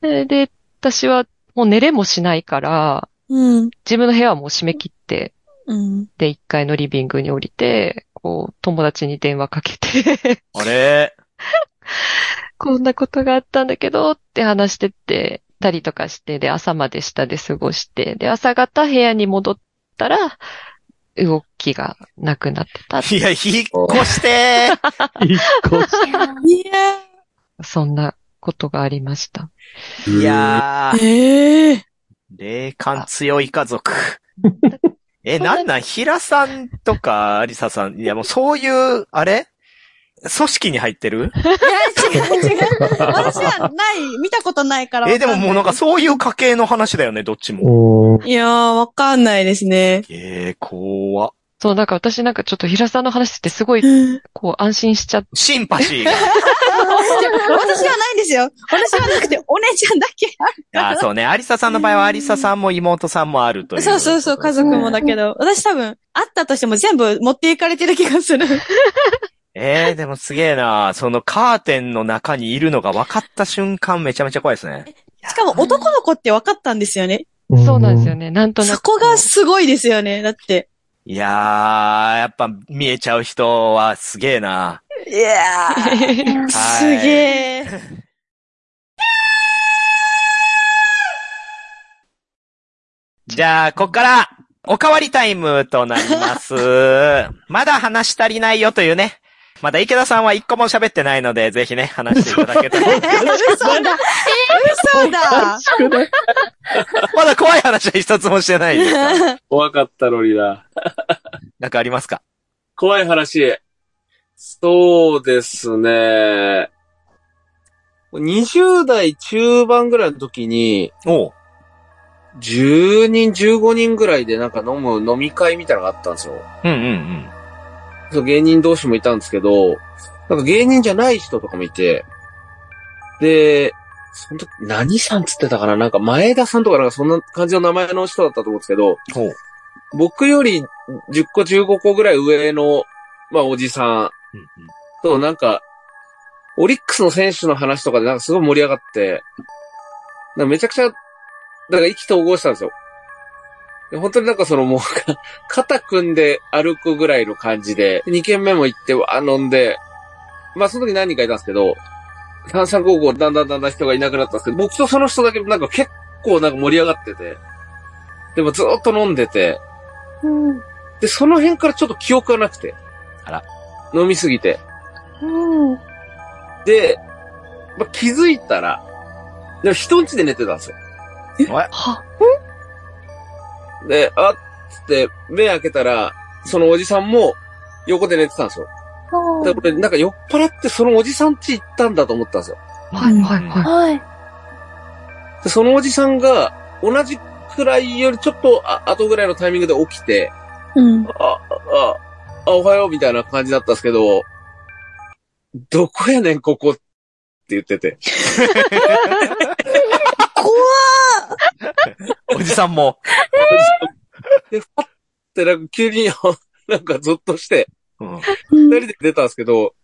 [0.00, 0.50] で、で
[0.80, 1.26] 私は
[1.60, 3.70] もう寝れもしないから、うん。
[3.84, 5.34] 自分の部屋はもう閉め切って、
[5.66, 6.06] うん。
[6.16, 11.14] で、1階のリビングに降りて、こう、友達に電話かけて、あれ？
[12.56, 19.58] こんなことがあったんだけど、って話してって、たりとかして、で、朝まで下で過ごして、で、朝方部屋に戻っ
[19.98, 20.16] たら、
[21.14, 23.00] 動きがなくなってた。
[23.00, 24.70] いや、引っ越して
[25.20, 25.38] 一
[25.68, 26.98] 個 しいや
[27.62, 29.50] そんなことがありました。
[30.06, 30.20] ー。
[30.20, 31.84] いやー、ええ
[32.36, 33.92] 霊感強い家族。
[35.24, 35.80] え、なんなん？
[35.82, 39.46] 平さんとかアリサさん、いやもうそういう、あれ？
[40.22, 41.32] 組織に入ってる？
[41.34, 42.58] いや、違う違う。
[42.98, 48.18] 私はない、見たことないからわえ、でももうなんかそそういう家系の話だよね、どっちも。
[48.22, 50.02] ういやー、わかんないですね。
[50.10, 51.30] えー、怖っ
[51.60, 56.10] そう、なんか私なんかちょっと平さんの話ってすごい、うんこう、安心しちゃって、シンパシーが。
[56.70, 58.50] 私はないんですよ。
[58.70, 60.26] 私はなくて、お姉ちゃんだけ
[60.78, 61.26] ああーそうね。
[61.26, 63.80] アリサさんの場合はアリサさんも妹さんもあるという。
[63.80, 63.82] る。
[63.82, 68.46] そうそうそう、家族もだけど、私多分、あったとしても全部持っていかれてる気がする。
[69.54, 74.94] えー、でもすげえなそのカーテンの中にいるのが分かった瞬間めちゃめちゃ怖いですね。
[75.28, 77.26] しかも男の子って分かったんですよね。
[77.54, 78.30] んそうなんですよね。
[78.30, 78.76] なんとなく。
[78.76, 80.22] そこがすごいですよね。
[80.22, 80.69] だって。
[81.10, 85.92] いやー、やっぱ見えちゃう人はすげえないやー、は
[86.46, 87.64] いすげえ。
[93.26, 94.30] じゃあ、こっから、
[94.62, 96.54] おかわりタイムとなります。
[97.48, 99.19] まだ話し足りないよというね。
[99.62, 102.86] まだ池田さんは一個も喋ってないので、ぜひね、話していただけたら。
[102.96, 103.04] 嘘
[103.82, 103.96] だ
[104.72, 106.08] 嘘だ
[107.14, 108.94] まだ怖い話は一つもしてないです。
[109.50, 110.64] 怖かったのにな。
[111.58, 112.22] なんかありますか？
[112.74, 113.58] 怖い話。
[114.36, 116.70] そうですね。
[118.14, 121.32] 20代中盤ぐらいの時に、おう。
[122.38, 126.34] 10人、15人ぐらいでなんか飲む飲み会みたいなのがあったんですよ。
[126.64, 127.30] うんうんうん。
[128.10, 129.78] そう芸人同士もいたんですけど、
[130.28, 132.04] なんか芸人じゃない人とかもいて、
[133.20, 133.72] で、
[134.12, 135.76] その時何さんつってたかな？
[135.76, 138.98] なんか前田さんとかなんかそんな感じの名前の人だったと思うんですけど。
[139.92, 140.62] 僕より
[141.10, 142.84] 10個15個ぐらい上の、
[143.32, 143.88] まあおじさん
[144.34, 144.48] うんうん
[145.02, 145.62] となんか、
[146.56, 149.22] オリックスの選手の話とかでなんかすごい盛り上がって、
[150.36, 150.92] なんかめちゃくちゃ、
[151.70, 152.70] なんか意気投合したんですよ。
[153.90, 154.80] で本当になんかそのもう、
[155.48, 159.76] 肩組んで歩くぐらいの感じで、2軒目も行って、わー飲んで、
[160.54, 161.74] まあその時何人かいたんですけど、
[162.48, 165.90] 炭酸高校だんだんだんだん人がいなくなったんですけど、僕とその人だけなんか結
[166.22, 167.36] 構なんか盛り上がってて、
[168.36, 169.58] でもずーっと飲んでて、
[170.22, 170.60] うん。
[171.00, 172.74] で、その辺からちょっと記憶がなくて。
[173.24, 173.44] あら。
[173.94, 174.60] 飲みすぎて。
[175.22, 175.78] うん。
[176.64, 176.98] で、
[177.78, 178.84] まあ、気づいたら、
[179.62, 180.76] でも人ん家で寝てたんですよ。
[181.70, 182.04] は、
[183.88, 184.34] で、あっ
[184.70, 186.12] つって目開けたら、
[186.44, 187.34] そのおじさんも
[187.86, 188.68] 横で寝てたんですよ。
[189.10, 192.58] はで、俺なんか酔っ払ってそのおじさん家行ったんだと思ったんですよ。
[192.92, 193.62] はい、はい、はい。
[193.62, 194.02] はい。
[195.42, 196.52] で、そのおじさんが
[196.82, 197.18] 同じ
[197.54, 200.30] くらいよりちょっとあ後ぐらいのタイミングで起きて、
[200.74, 201.06] うん。
[201.06, 201.96] あ、あ、
[202.46, 204.22] あ、おはようみたいな感じだったんですけど、
[205.68, 206.80] どこやねん、ここって
[207.48, 207.98] 言ってて。
[212.28, 212.98] 怖 おじさんも。
[214.50, 214.88] で、ファっ
[215.34, 216.10] てなんか急に、
[216.68, 217.68] なんかゾッとして、
[218.00, 218.16] うん。
[218.18, 218.20] っ
[218.50, 219.74] 二人で出たんですけど、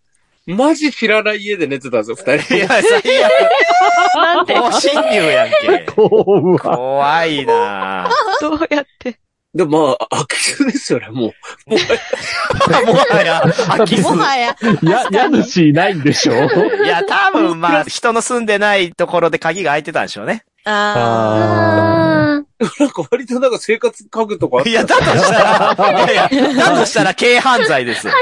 [0.46, 2.84] マジ知らない家で寝てたんですよ、二人いや、最
[3.24, 4.72] 悪。
[4.72, 5.84] 不侵入やんけ。
[5.92, 8.08] 怖怖いな
[8.40, 9.18] どうやって？
[9.54, 11.70] でもまあ、空き巣ですよね、もう。
[11.70, 11.76] も
[12.82, 14.02] うもはや、空き巣。
[14.02, 14.54] もはや。
[14.82, 16.34] や、家主いないんでしょ？
[16.84, 20.44] いや、多分まあ、人の住んでないところで鍵が開いてたんでしょうね。
[20.68, 22.46] あああ
[22.80, 28.08] なんか割となんか生活家具とかいや、だとしたら、いやいや、 だとしたら軽犯罪です。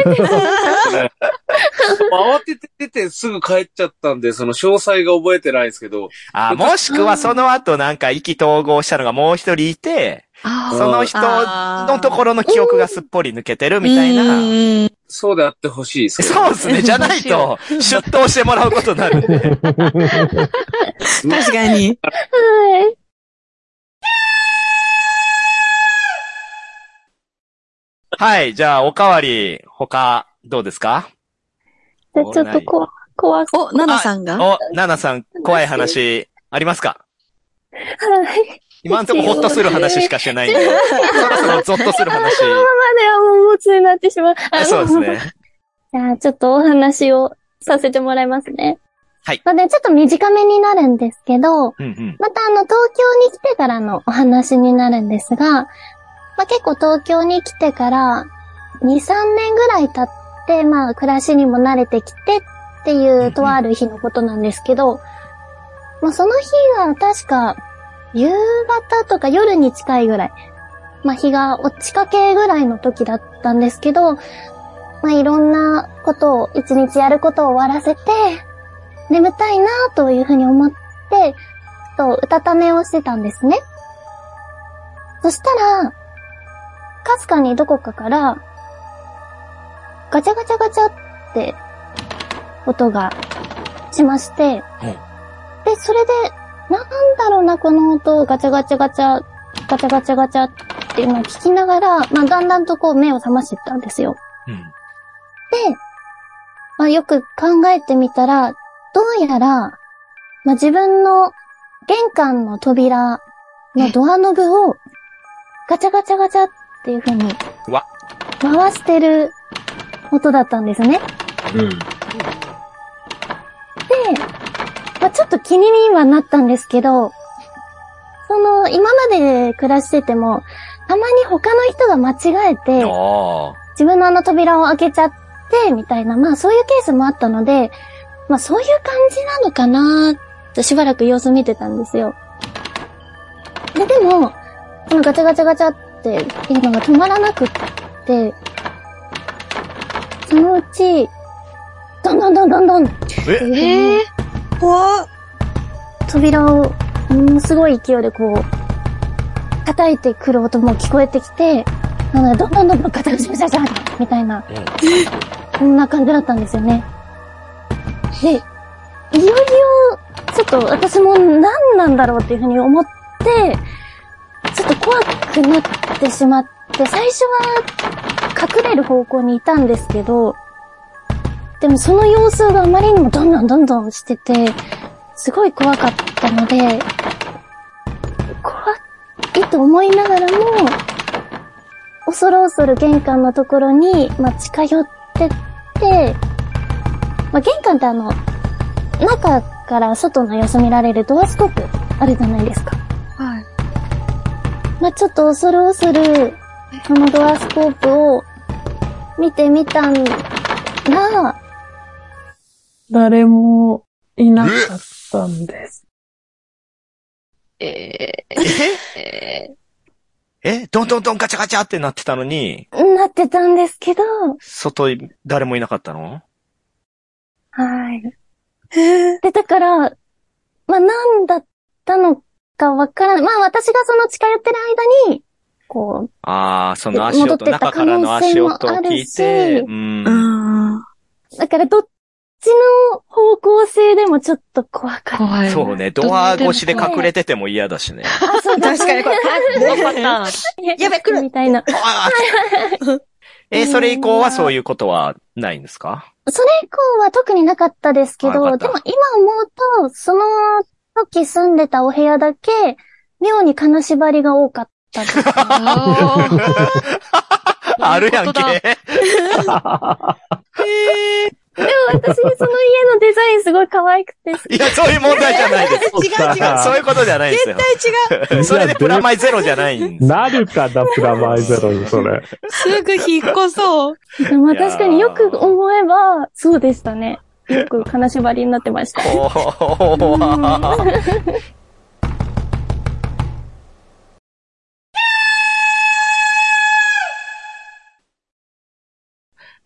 [2.12, 14.24] 慌てて出てすぐ帰っちゃったんで、その詳細が覚えてないんですけど、あ、もしくはその後なんか意気投合したのがもう一人いて、あその人のところの記憶がすっぽり抜けてるみたいな。
[15.14, 15.18] な。
[15.18, 16.34] そうであってほしいですけど。
[16.34, 16.82] そうですね。
[16.82, 19.38] じゃないと、 出頭してもらうことになるんで。
[19.60, 21.98] 確かに。
[22.02, 22.96] はい。
[28.16, 28.54] はい。
[28.54, 31.08] じゃあ、おかわり、他、どうですか？
[32.14, 33.54] じゃあちょっとこ怖く。
[33.58, 34.38] お、ナナさんが？
[34.40, 37.04] お、ナナさん、怖い話、ありますか？
[37.72, 37.80] は
[38.36, 38.60] い。
[38.84, 42.38] 今んとこほっとする話しかしてないんで、そろそろゾッとする話。
[42.38, 42.66] このまま
[43.00, 44.34] ではもう持つになってしまう。
[44.64, 45.20] そうですね。
[45.90, 48.78] じゃあ、ちょっとお話をさせてもらいますね。
[49.26, 52.16] はいまあね、ちょっと短めになるんですけど、うんうん。
[52.18, 55.68] またあの、東京に来てからのお話になるんですが、ま
[56.40, 58.26] あ結構東京に来てから、
[58.82, 60.08] 2、3年ぐらい経っ
[60.46, 62.18] て、まあ暮らしにも慣れてきて
[62.82, 65.00] っていうとある日のことなんですけど、
[66.02, 67.56] まあその日が確か、
[68.14, 68.30] 夕
[68.90, 70.32] 方とか夜に近いぐらい、
[71.02, 74.14] まあ日が落ちかけぐらいの時だったんですけど、
[75.02, 78.00] まあいろんなことを、一日やることを終わらせて、
[79.10, 81.34] 眠たいなというふうに思って、
[81.96, 83.58] とうたた寝をしてたんですね。
[85.22, 88.38] そしたら、かすかにどこかから、
[90.10, 90.92] ガチャガチャガチャっ
[91.34, 91.54] て、
[92.66, 93.10] 音が
[93.92, 94.62] しまして、
[95.64, 96.12] で、それで、
[96.70, 96.88] なん
[97.18, 99.22] だろうな、この音、ガチャガチャガチャ、
[99.68, 100.50] ガチャガチャガチャっ
[100.94, 104.16] ていうのを聞きながら、まあ、だんだんとこう目を覚ましていったんですよ。
[104.46, 104.54] うん。
[104.54, 104.62] で、
[106.78, 108.52] まあ、よく考えてみたら、
[108.94, 109.78] どうやら、
[110.44, 111.32] まあ、自分の
[111.86, 113.20] 玄関の扉
[113.74, 114.76] のドアノブを
[115.68, 116.50] ガチャガチャガチャっ
[116.84, 117.34] ていう風に
[118.40, 119.32] 回してる
[120.12, 121.00] 音だったんですね。
[121.54, 121.93] うん。
[125.04, 127.12] まあ、ちょっと気にはなったんですけど、
[128.26, 130.42] その、今まで暮らしてても、
[130.88, 135.12] たまに他の人が間違えて、あ自分のあの扉を開けちゃっ
[135.66, 137.70] て、みたいな、まあそういうケースもあったので、
[138.30, 142.14] まあそういう感じなのかなってしばらく様子見てたんですよ。
[143.74, 144.30] で、でも、
[144.88, 147.48] このガチャガチャガチャっていうのが止まらなくっ
[148.06, 148.34] て、
[150.30, 151.06] そのうち、
[152.02, 152.90] どんどんどんどんどん、え
[153.42, 154.13] ええ？
[154.60, 155.08] 怖っ。
[156.08, 156.72] 扉を、
[157.08, 161.64] ものすごい勢いでこう、叩いてくる音も聞こえてきて、
[162.12, 164.44] なので、どんどんどんどんガチャガチャガチャガチャみたいな、
[165.58, 166.84] こんな感じだったんですよね。
[168.22, 168.40] で、いよ
[169.20, 169.34] いよ、
[170.34, 171.42] ちょっと私も何
[171.76, 173.58] なんだろうっていうふうに思って、
[174.54, 175.62] ちょっと怖くなっ
[175.98, 177.40] てしまって、最初は
[178.40, 180.36] 隠れる方向にいたんですけど、
[181.60, 184.34] でもその様子があまりにもどんどんどんどんしてて、
[185.14, 186.56] すごい怖かったので、
[188.42, 188.60] 怖
[189.46, 190.68] いと思いながらも、
[192.06, 195.28] 恐る恐る玄関のところに、まあ、近寄ってっ
[195.80, 196.14] て、
[197.32, 198.12] まあ、玄関ってあの、
[199.00, 201.62] 中から外の様子見られるドアスコープ
[201.98, 202.76] あるじゃないですか。
[203.16, 203.44] はい。
[204.80, 206.34] まあ、ちょっと恐る恐る、
[206.86, 208.24] そのドアスコープを
[209.18, 211.36] 見てみたんが、
[212.90, 214.78] 誰もいなかっ
[215.10, 215.86] たんです。
[217.58, 218.42] ええー、
[218.98, 219.54] え？
[220.42, 220.66] え？
[220.66, 224.02] どんどんどんガチャガチャってなってたのに、なってたんですけど、
[224.40, 226.20] 外に誰もいなかったの？
[227.52, 228.02] はい。
[229.22, 229.78] で、だから、
[230.66, 231.46] まあ、なんだっ
[231.84, 232.22] たの
[232.56, 233.22] かわからない。
[233.22, 234.56] まあ、私がその近寄ってる
[235.08, 235.24] 間に、
[235.68, 240.84] こああ、その足音、戻ってった中からの足音を聞いて、うん。
[241.38, 241.88] だからどっ
[242.44, 242.48] ち
[242.92, 245.16] の方向性でもちょっと怖かった。
[245.18, 245.50] 怖い。
[245.50, 248.04] そうね、ドア越しで隠れてても嫌だしね。
[248.04, 249.16] あ、そうだ確かにこれ
[249.58, 250.00] 怖かった。
[250.78, 251.60] やべ、来るみたいな。
[251.60, 252.10] ああ
[253.50, 256.12] え、それ以降はそういうことはないんですか？
[256.28, 259.46] それ以降は特になかったですけど、でも今思う
[259.88, 260.22] と、その
[260.96, 262.76] 時住んでたお部屋だけ、
[263.20, 265.02] 妙に金縛りが多かった。
[267.80, 268.52] あるやんけ本
[269.44, 270.18] 当だ。
[271.56, 272.36] でも私、その家
[272.92, 274.30] のデザインすごい可愛くて。
[274.30, 275.84] いや、そういう問題じゃないです。
[275.84, 276.58] 違う違う。
[276.64, 277.56] そういうことじゃないですよ。
[277.56, 278.44] 絶対違う。
[278.44, 280.04] それでプラマイゼロじゃないんです。
[280.04, 282.22] なるかな、プラマイゼロに、それ。
[282.48, 283.96] すぐ引っ越そう。
[284.18, 287.20] でも確かによく思えば、そうでしたね。
[287.48, 289.02] よく金縛りになってました。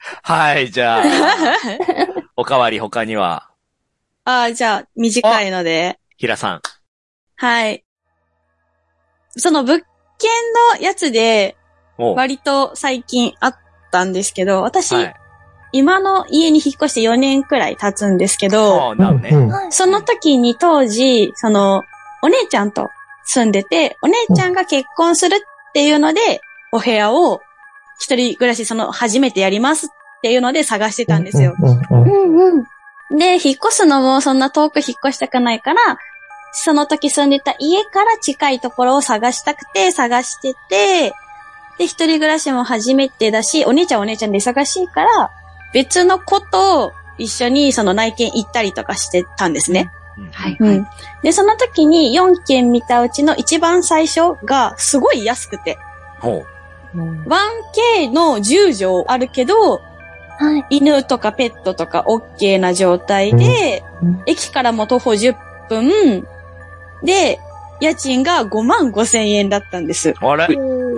[0.23, 1.05] はい、じゃあ、
[2.37, 3.51] おかわり他には、
[4.25, 5.99] ああ、じゃあ、短いので。
[6.17, 6.61] 平さん。
[7.37, 7.85] はい。
[9.31, 9.83] その物
[10.19, 10.31] 件
[10.77, 11.57] のやつで、
[11.97, 13.57] お割と最近あっ
[13.91, 15.15] たんですけど、私、はい。
[15.73, 19.31] 今の家に引っ越して4年くらい経つんですけど、あなるね。
[19.31, 21.83] うんその時に当時、その、
[22.23, 22.89] お姉ちゃんと
[23.25, 26.41] 住んでて、お姉ちゃんが結婚するっていうので、
[26.73, 27.41] お部屋を
[27.99, 29.89] 一人暮らしその初めてやりますっ
[30.23, 31.55] ていうので探してたんですよ。
[31.59, 33.19] うんうん。
[33.19, 35.99] で、引っ越すのもそんな遠く引っ越したくないから、
[36.53, 41.13] その時住んでた家から近いところを探したくて探してて、
[41.79, 45.31] で、一人暮らしも初めてだし、お姉ちゃんはお姉ちゃんで忙しいから、
[45.73, 49.91] 別の子と一緒にその内見行ったりとかしてたんですね。
[50.33, 50.57] はい。
[50.59, 50.87] うん。
[51.23, 55.79] で、その時に4件見たうちの一番最初がすごい安くて、
[56.19, 56.58] ほう。
[56.99, 59.81] 1K の10畳あるけど、
[60.41, 60.67] はい。
[60.71, 65.35] 犬とかペットとか OK な状態で、うん駅からも徒歩10
[65.69, 66.27] 分、
[67.03, 67.41] で、
[67.81, 70.15] 家賃が5万5千円だったんです。
[70.21, 70.47] あれ？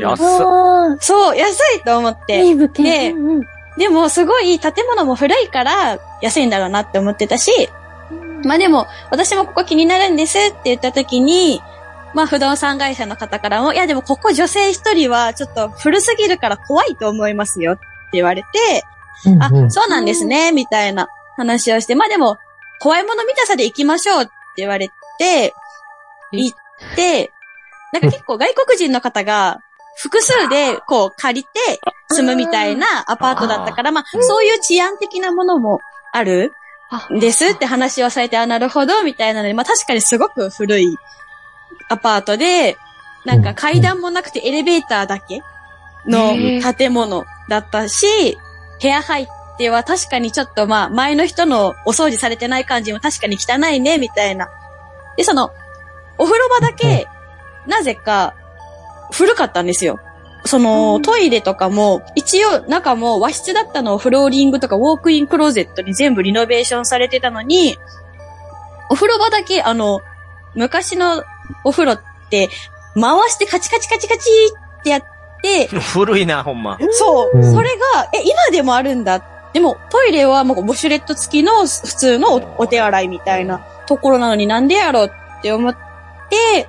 [0.01, 2.47] 安っあそう、安いと思っーいて。
[2.47, 3.41] い物件。
[3.41, 3.47] で
[3.79, 7.51] でも、すごい建物も古いから安いんだろうなって思ってたし、
[8.45, 11.63] まあでも、私もここ気になるんですって言った時に、
[12.15, 17.83] まあ不動産会社の方からも、いやでもここ女性一人はちょっと古すぎるから怖いと思いますよって
[18.15, 18.85] 言われて、
[19.41, 19.71] あ、うん。
[19.71, 22.39] そうなんですね、みたいな話をして、まあでも、
[22.81, 25.53] 怖いもの見たさで行きましょうって言われて、
[26.33, 27.31] 行って、
[27.93, 29.61] なんか結構外国人の方が
[29.97, 35.81] 複数でこう借りて住むみたいなアパートだったから、まあそういう治安的なものも
[36.13, 36.53] ある
[37.13, 40.97] んですって話をされて、あ、なるほど、みたいなので、まあ確かにすごく古い
[41.89, 42.77] アパートで、
[43.25, 45.43] なんか階段もなくてエレベーターだけ
[46.07, 46.35] の
[46.75, 48.39] 建物だったし、
[48.81, 49.27] 部屋入っ
[49.59, 54.49] ては確かにちょっとまあ前の人のお掃除されてない感じも確かに汚いね、みたいな。
[55.17, 55.53] で、その、
[56.17, 57.07] お風呂場だけ、
[57.67, 58.35] なぜか
[59.13, 59.99] 古かったんですよ。
[60.47, 67.77] その、トイレとかも、一応中も和室だったのをフローリングとかウォークインクローゼットに全部リノベーションされてたのに、
[68.89, 70.01] お風呂場だけ、あの、
[70.55, 71.23] 昔の
[71.65, 72.49] お風呂って、
[72.95, 74.31] 回してカチカチカチカチ
[74.79, 75.03] ってやっ
[75.43, 76.79] て、 古いな、ほんま。
[76.91, 77.53] そう、うん。
[77.55, 79.23] それが、え、今でもあるんだ。
[79.53, 85.77] でも、トイレはもうウォシュレット付きの普通のおお手洗いみたいなところなのになんでやろうって思っ
[86.29, 86.69] て、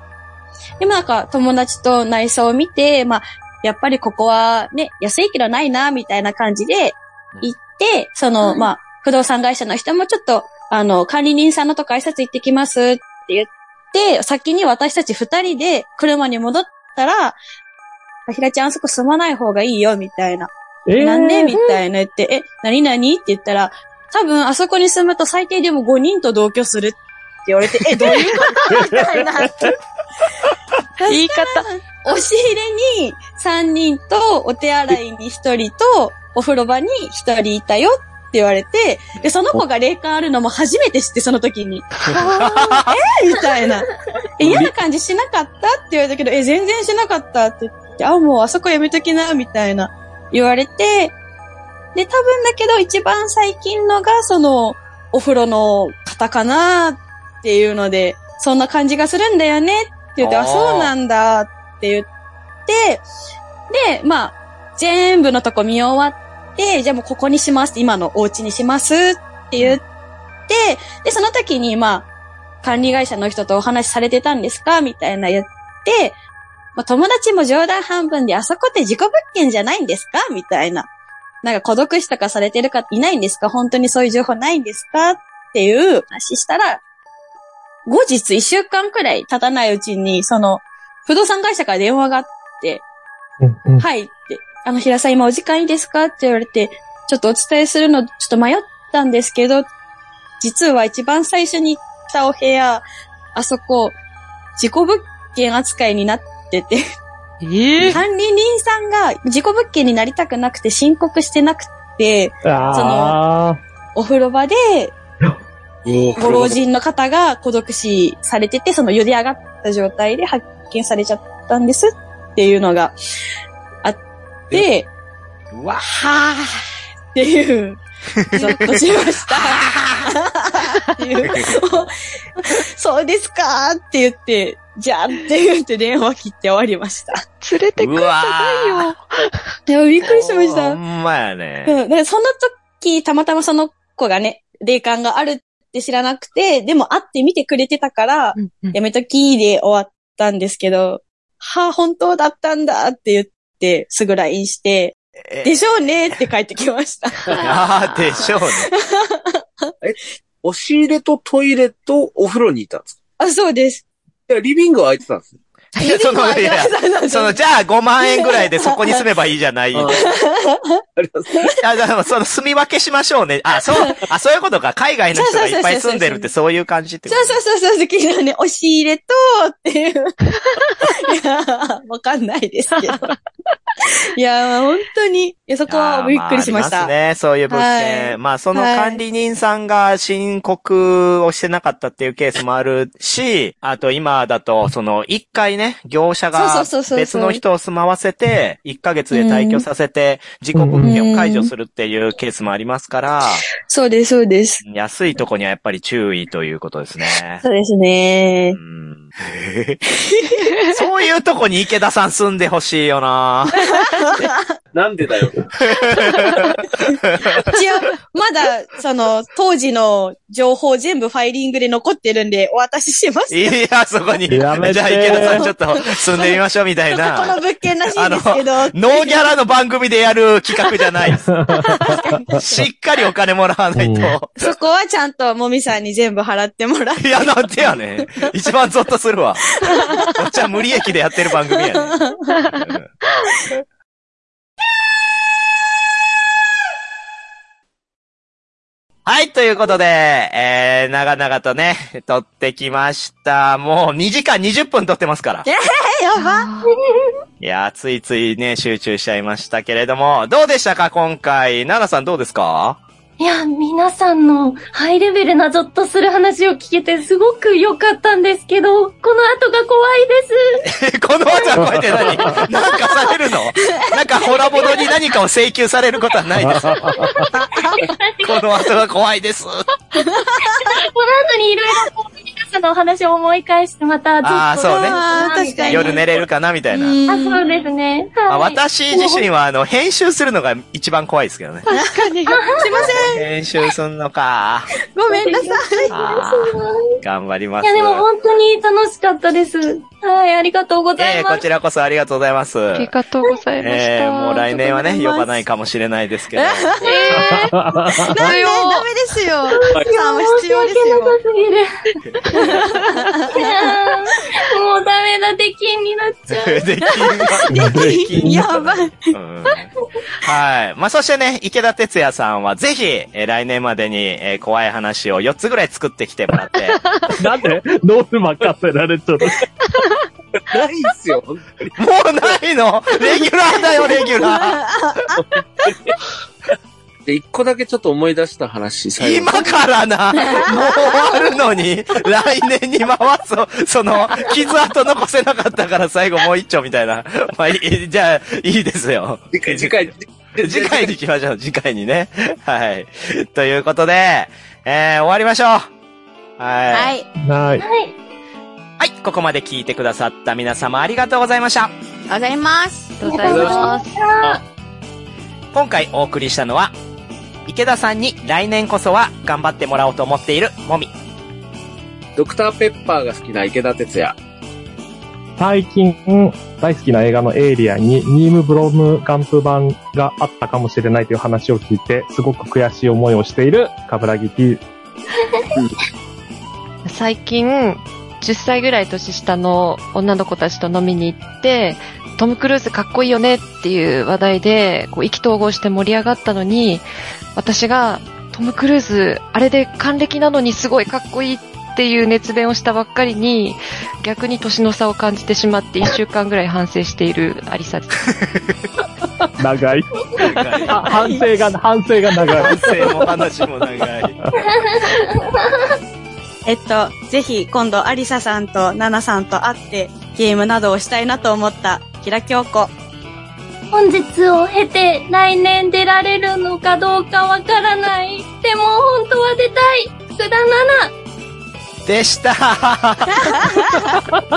[0.78, 3.22] でもなんか友達と内装を見て、まあ、
[3.62, 6.92] やっぱりここはね、安いけどないな、みたいな感じで
[7.40, 13.52] 行って、その、はいまあ、不動産会社の人もちょっと、あの、管理人さんのとこ挨拶行ってきますって言って、
[14.22, 16.64] 先に私たち二人で車に戻っ
[16.96, 17.34] たら、
[18.34, 20.48] ひらちゃんあそこ住まない方がいいよ、みたいな。
[20.88, 21.42] えーなんで？
[21.44, 22.94] みたいな言って、え、何々？
[22.96, 23.72] って言ったら、
[24.12, 26.98] 多分あそこに住むと最低でも5人と同居するって
[27.48, 28.82] 言われて、え、どういうこと？
[28.82, 29.32] みたいな。
[31.10, 31.44] 言い方。
[32.04, 32.62] 押し入れ
[33.06, 36.88] に3人と、お手洗いに1人と、お風呂場に
[37.26, 37.90] 1人いたよ
[38.32, 41.82] 言われて、で、その子が霊感あるのも初めて知って、その時に。
[43.24, 43.82] え みたいな。
[44.38, 45.66] え、嫌な感じしなかった？
[45.68, 49.90] って言われたけど、え、全然しなかったって言って、あ、もうあそこやめときな、みたいな。
[50.32, 51.12] 言われて、
[51.94, 54.74] で、多分だけど一番最近のが、その、
[55.12, 56.96] お風呂の方かなっ
[57.42, 61.48] ていうので、そんな感じがするんだよねって言って、あ、そうなんだっ
[61.80, 62.06] て言っ
[62.66, 63.00] て、
[63.98, 64.32] で、まあ、
[64.78, 68.98] 全部のとこ見終わって、じゃあもうここにします今のお家にしますっ
[69.50, 69.84] て言って、
[71.04, 75.44] で、その時に、まあ、管理会社の人とお話しされてたんですかみたいな言っ
[75.84, 76.14] て、
[76.74, 80.86] まあ、友達も冗談半分で、あそこって自己物件じゃないんですかみたいな。
[81.42, 83.48] なんか孤独死とかされてる方いないんですか？
[83.48, 85.18] 本当にそういう情報ないんですかっ
[85.52, 86.80] ていう話したら、
[87.86, 90.60] 後日一週間くらい経たないうちに、その、
[91.04, 92.24] 不動産会社から電話があっ
[92.62, 92.80] て、
[93.40, 93.80] うんうん。
[93.80, 94.08] はい
[94.64, 96.70] あの、平さん今お時間いいですかって言われて、
[97.08, 98.56] ちょっとお伝えするのちょっと迷っ
[98.92, 99.64] たんですけど、
[100.40, 102.82] 実は一番最初に行ったお部屋、
[103.34, 103.90] あそこ、
[104.54, 104.98] 自己物
[105.34, 106.76] 件扱いになってて、
[107.44, 111.64] ええ管理人さんが自己物件になりたくなくて申告してなく
[111.98, 113.58] て、あ
[113.96, 114.54] お風呂場で
[115.84, 122.94] おご老人の方が孤独死されてて、その茹で上がった状態で発見されちゃったんですっていうのが
[124.58, 124.88] あって、
[125.52, 127.76] うわ、はぁっていう、
[128.38, 130.92] ゾッとしました。
[130.92, 131.30] っていう
[132.76, 137.12] そうですかって言って、じゃあって言って電話切って終わりました。
[137.50, 138.96] 連れてくだうわさいよ。
[139.66, 140.74] でもびっくりしましたほ。
[140.74, 141.64] んまやね。
[141.68, 141.88] うん。
[141.88, 142.24] で、その
[142.80, 145.40] 時、たまたまその子がね、霊感があるっ
[145.72, 151.02] て知らなくて、でも会って見てくれてたから、うんうんやめときで終わったんですけど、
[151.38, 153.26] はあ、本当だったんだって言っ
[153.62, 154.96] て、すぐ LINE して、
[155.30, 157.08] えでしょうねって帰ってきました。
[157.30, 158.46] ああ、でしょうね。
[160.42, 163.86] 押し入れとトイレとお風呂にいたんですあ、そうです。
[164.26, 165.40] かいや、リビングは空いてたんですね。
[165.80, 166.64] いや、その、いや、
[167.08, 169.74] その、じゃあ5万円ぐらいでそこに住めばいいじゃない。
[171.64, 173.40] あでもその住み分けしましょうね。
[173.42, 173.76] あ、そう、
[174.10, 174.74] あ、そういうことか。
[174.74, 179.04] 海外の人がいっぱい住んでるってそういう感じってこそうとそうそうそう、好きなね、押し入れと、
[179.48, 179.92] っていう。
[179.92, 181.40] いや、
[181.88, 182.94] わかんないですけど。
[184.16, 186.78] いや、本当に、いや、そこはびっくりしました。
[186.78, 188.08] あーありますね、そういう物件。
[188.08, 196.64] はいまあ、そのはい管理人さんが申告をしてなかったっていうケースもあるし、あと今だと、その、一回ね、業者が
[196.96, 203.22] 別の人を住まわせて、1ヶ月で退去させて、自己物件を解除するっていうケースもありますから、
[203.68, 204.64] そうです、そうです。
[204.74, 207.40] 安いとこにはやっぱり注意ということですね。
[207.42, 208.58] そうですねう。
[208.58, 209.02] ん
[210.76, 213.46] そういうとこに池田さん住んでほしいよな
[214.72, 215.30] なんでだよ。
[215.34, 215.44] 一応、
[218.14, 223.36] まだ、その、当時の情報全部ファイリングで残ってるんで、お渡しします。
[223.36, 224.28] いや、そこに。
[224.28, 227.34] じゃあ池田さんちょっと住んでみましょうみたいこのな。
[227.36, 228.52] 物件らしいんですけど。
[228.74, 231.30] ノーギャラの番組でやる企画じゃないです。
[232.40, 234.30] しっかりお金もらわないと。
[234.38, 237.08] そこはちゃんともみさんに全部払ってもらって。
[237.08, 238.06] いや、なんでやねん。
[238.32, 239.34] 一番ゾッとするわ。
[240.16, 241.82] こっちは無利益でやってる番組やねん。
[249.04, 253.58] はい、ということで、えー、長々とね、撮ってきました。
[253.58, 255.42] もう2時間20分撮ってますから。
[255.44, 255.56] え、や
[256.22, 256.46] ば
[257.40, 261.64] いやー、ついついね、集中しちゃいましたけれども、どうでしたか、今回？
[261.66, 262.78] 奈々さんどうですか？
[263.22, 270.08] いや、皆さんのハイレベルなゾッとする話を聞けてすごく良かったんですけど、この後が怖い
[270.82, 270.96] です。
[270.96, 272.16] え この後はこうやって何？
[272.50, 273.38] なんかされるの？
[273.94, 276.62] なんかホラボドに何かを請求されることはないです。
[278.26, 279.44] この後が怖いです。
[279.44, 279.66] この後
[281.38, 282.10] にいろいろ
[282.52, 286.86] こう皆さんのお話を思い返してまたあーそうねあー確かに夜寝れるかなみたいな。
[287.14, 288.08] あ、そうですね。
[288.16, 288.52] あはい。
[288.52, 291.62] 私自身は、あの、編集するのが一番怖いですけどね。
[291.64, 292.24] 確かに。
[292.26, 292.30] す
[292.68, 292.78] いま
[293.14, 293.24] せん。
[293.24, 294.64] 編集すんのか。
[294.94, 295.48] ごめんなさい。
[295.90, 297.64] あー頑張ります。
[297.64, 299.80] いや、でも本当に楽しかったです。
[300.02, 301.42] はい、ありがとうござえーこいます。
[301.42, 302.58] ちらこそありがとうございます。
[302.74, 303.82] ありがとうございました。
[303.82, 306.42] えーもう来年はね、呼ばないかもしれないですけど。
[306.42, 306.60] なんで
[307.50, 307.72] ダ
[308.82, 309.36] メですよ。
[309.36, 311.00] はいさんは必要ですよ。
[312.42, 312.48] も
[314.76, 316.46] うダメだ、出禁になっちゃう。
[316.64, 318.92] できんわできんわやばい。
[319.14, 319.44] うん
[320.22, 320.76] はい。
[320.76, 326.68] まあ、そしてね、池田哲也さんはぜひ、えー来年までに、えー怖い話を4つぐらい作ってきてもらって、
[327.22, 329.26] なんでノース任せられちゃった。
[330.58, 331.22] ないっすよ。
[331.26, 331.38] もう
[332.12, 332.82] ないの？
[333.00, 334.66] レギュラーだよ、レギュラ
[337.04, 338.90] で、一個だけちょっと思い出した話、ー。
[338.90, 339.30] 最後。
[339.30, 347.04] 今からな、もう終わるのに、来年に回す、その、傷跡残せなかったから最後もう一丁みたいな。
[347.36, 349.18] まあ、いいじゃあ、いいですよ。
[349.30, 349.92] 次回、次回、
[350.48, 352.08] 次回に行きましょう、次回にね。
[352.44, 352.86] はい。
[353.34, 354.28] ということで、
[354.64, 355.48] えー、終わりましょう。
[355.48, 355.64] はい。
[356.38, 357.28] はい。
[357.28, 358.02] はい。
[358.78, 361.64] はい、ここまで聞いてくださった皆様ありがとうございました。
[361.64, 362.92] ありがとうございます。
[363.00, 364.42] ありがとうございます。
[365.54, 366.72] 今回お送りしたのは、
[367.46, 370.88] 池田さんに来年こそは頑張ってもらおうと思っているもみ。
[372.16, 374.14] ドクターペッパーが好きな池田哲也。
[375.38, 375.96] 最近、
[376.60, 384.58] 大好きな映画のエイリアンにニーム・ブロムガンプ版があったかもしれないという話を聞いて、すごく悔しい思いをしているカブラギ T。
[386.86, 387.76] 最近、
[388.22, 391.76] 10歳ぐらい年下の女の子たちと飲みに行って、
[392.18, 396.80] トム・クルーズかっこいいよねっていう話題で、こう意気投合して盛り上がったのに、
[397.36, 398.00] 私が、
[398.32, 401.38] トム・クルーズ、あれで還暦なのにすごいかっこいいっ
[401.72, 403.56] っていう熱弁をしたばっかりに、
[404.02, 408.26] 逆に年の差を感じてしまって、一週間ぐらい反省しているアリサです。
[409.42, 409.82] 長い。
[410.68, 412.42] あ反省が、反省が長い。
[412.42, 414.14] 反省も話も長い。
[416.46, 422.68] えっと、ぜひ今度アリサさんとナナさんと会ってゲームなどをしたいなと思ったキラ京子。
[423.70, 428.18] 本日を経て来年出られるのかどうかわからない。
[428.42, 429.88] でも本当は出たい。
[430.08, 431.02] 福田奈々。
[431.86, 432.44] でした チャ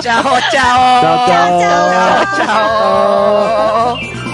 [0.02, 1.58] チャオチャオ
[2.34, 4.25] チャオ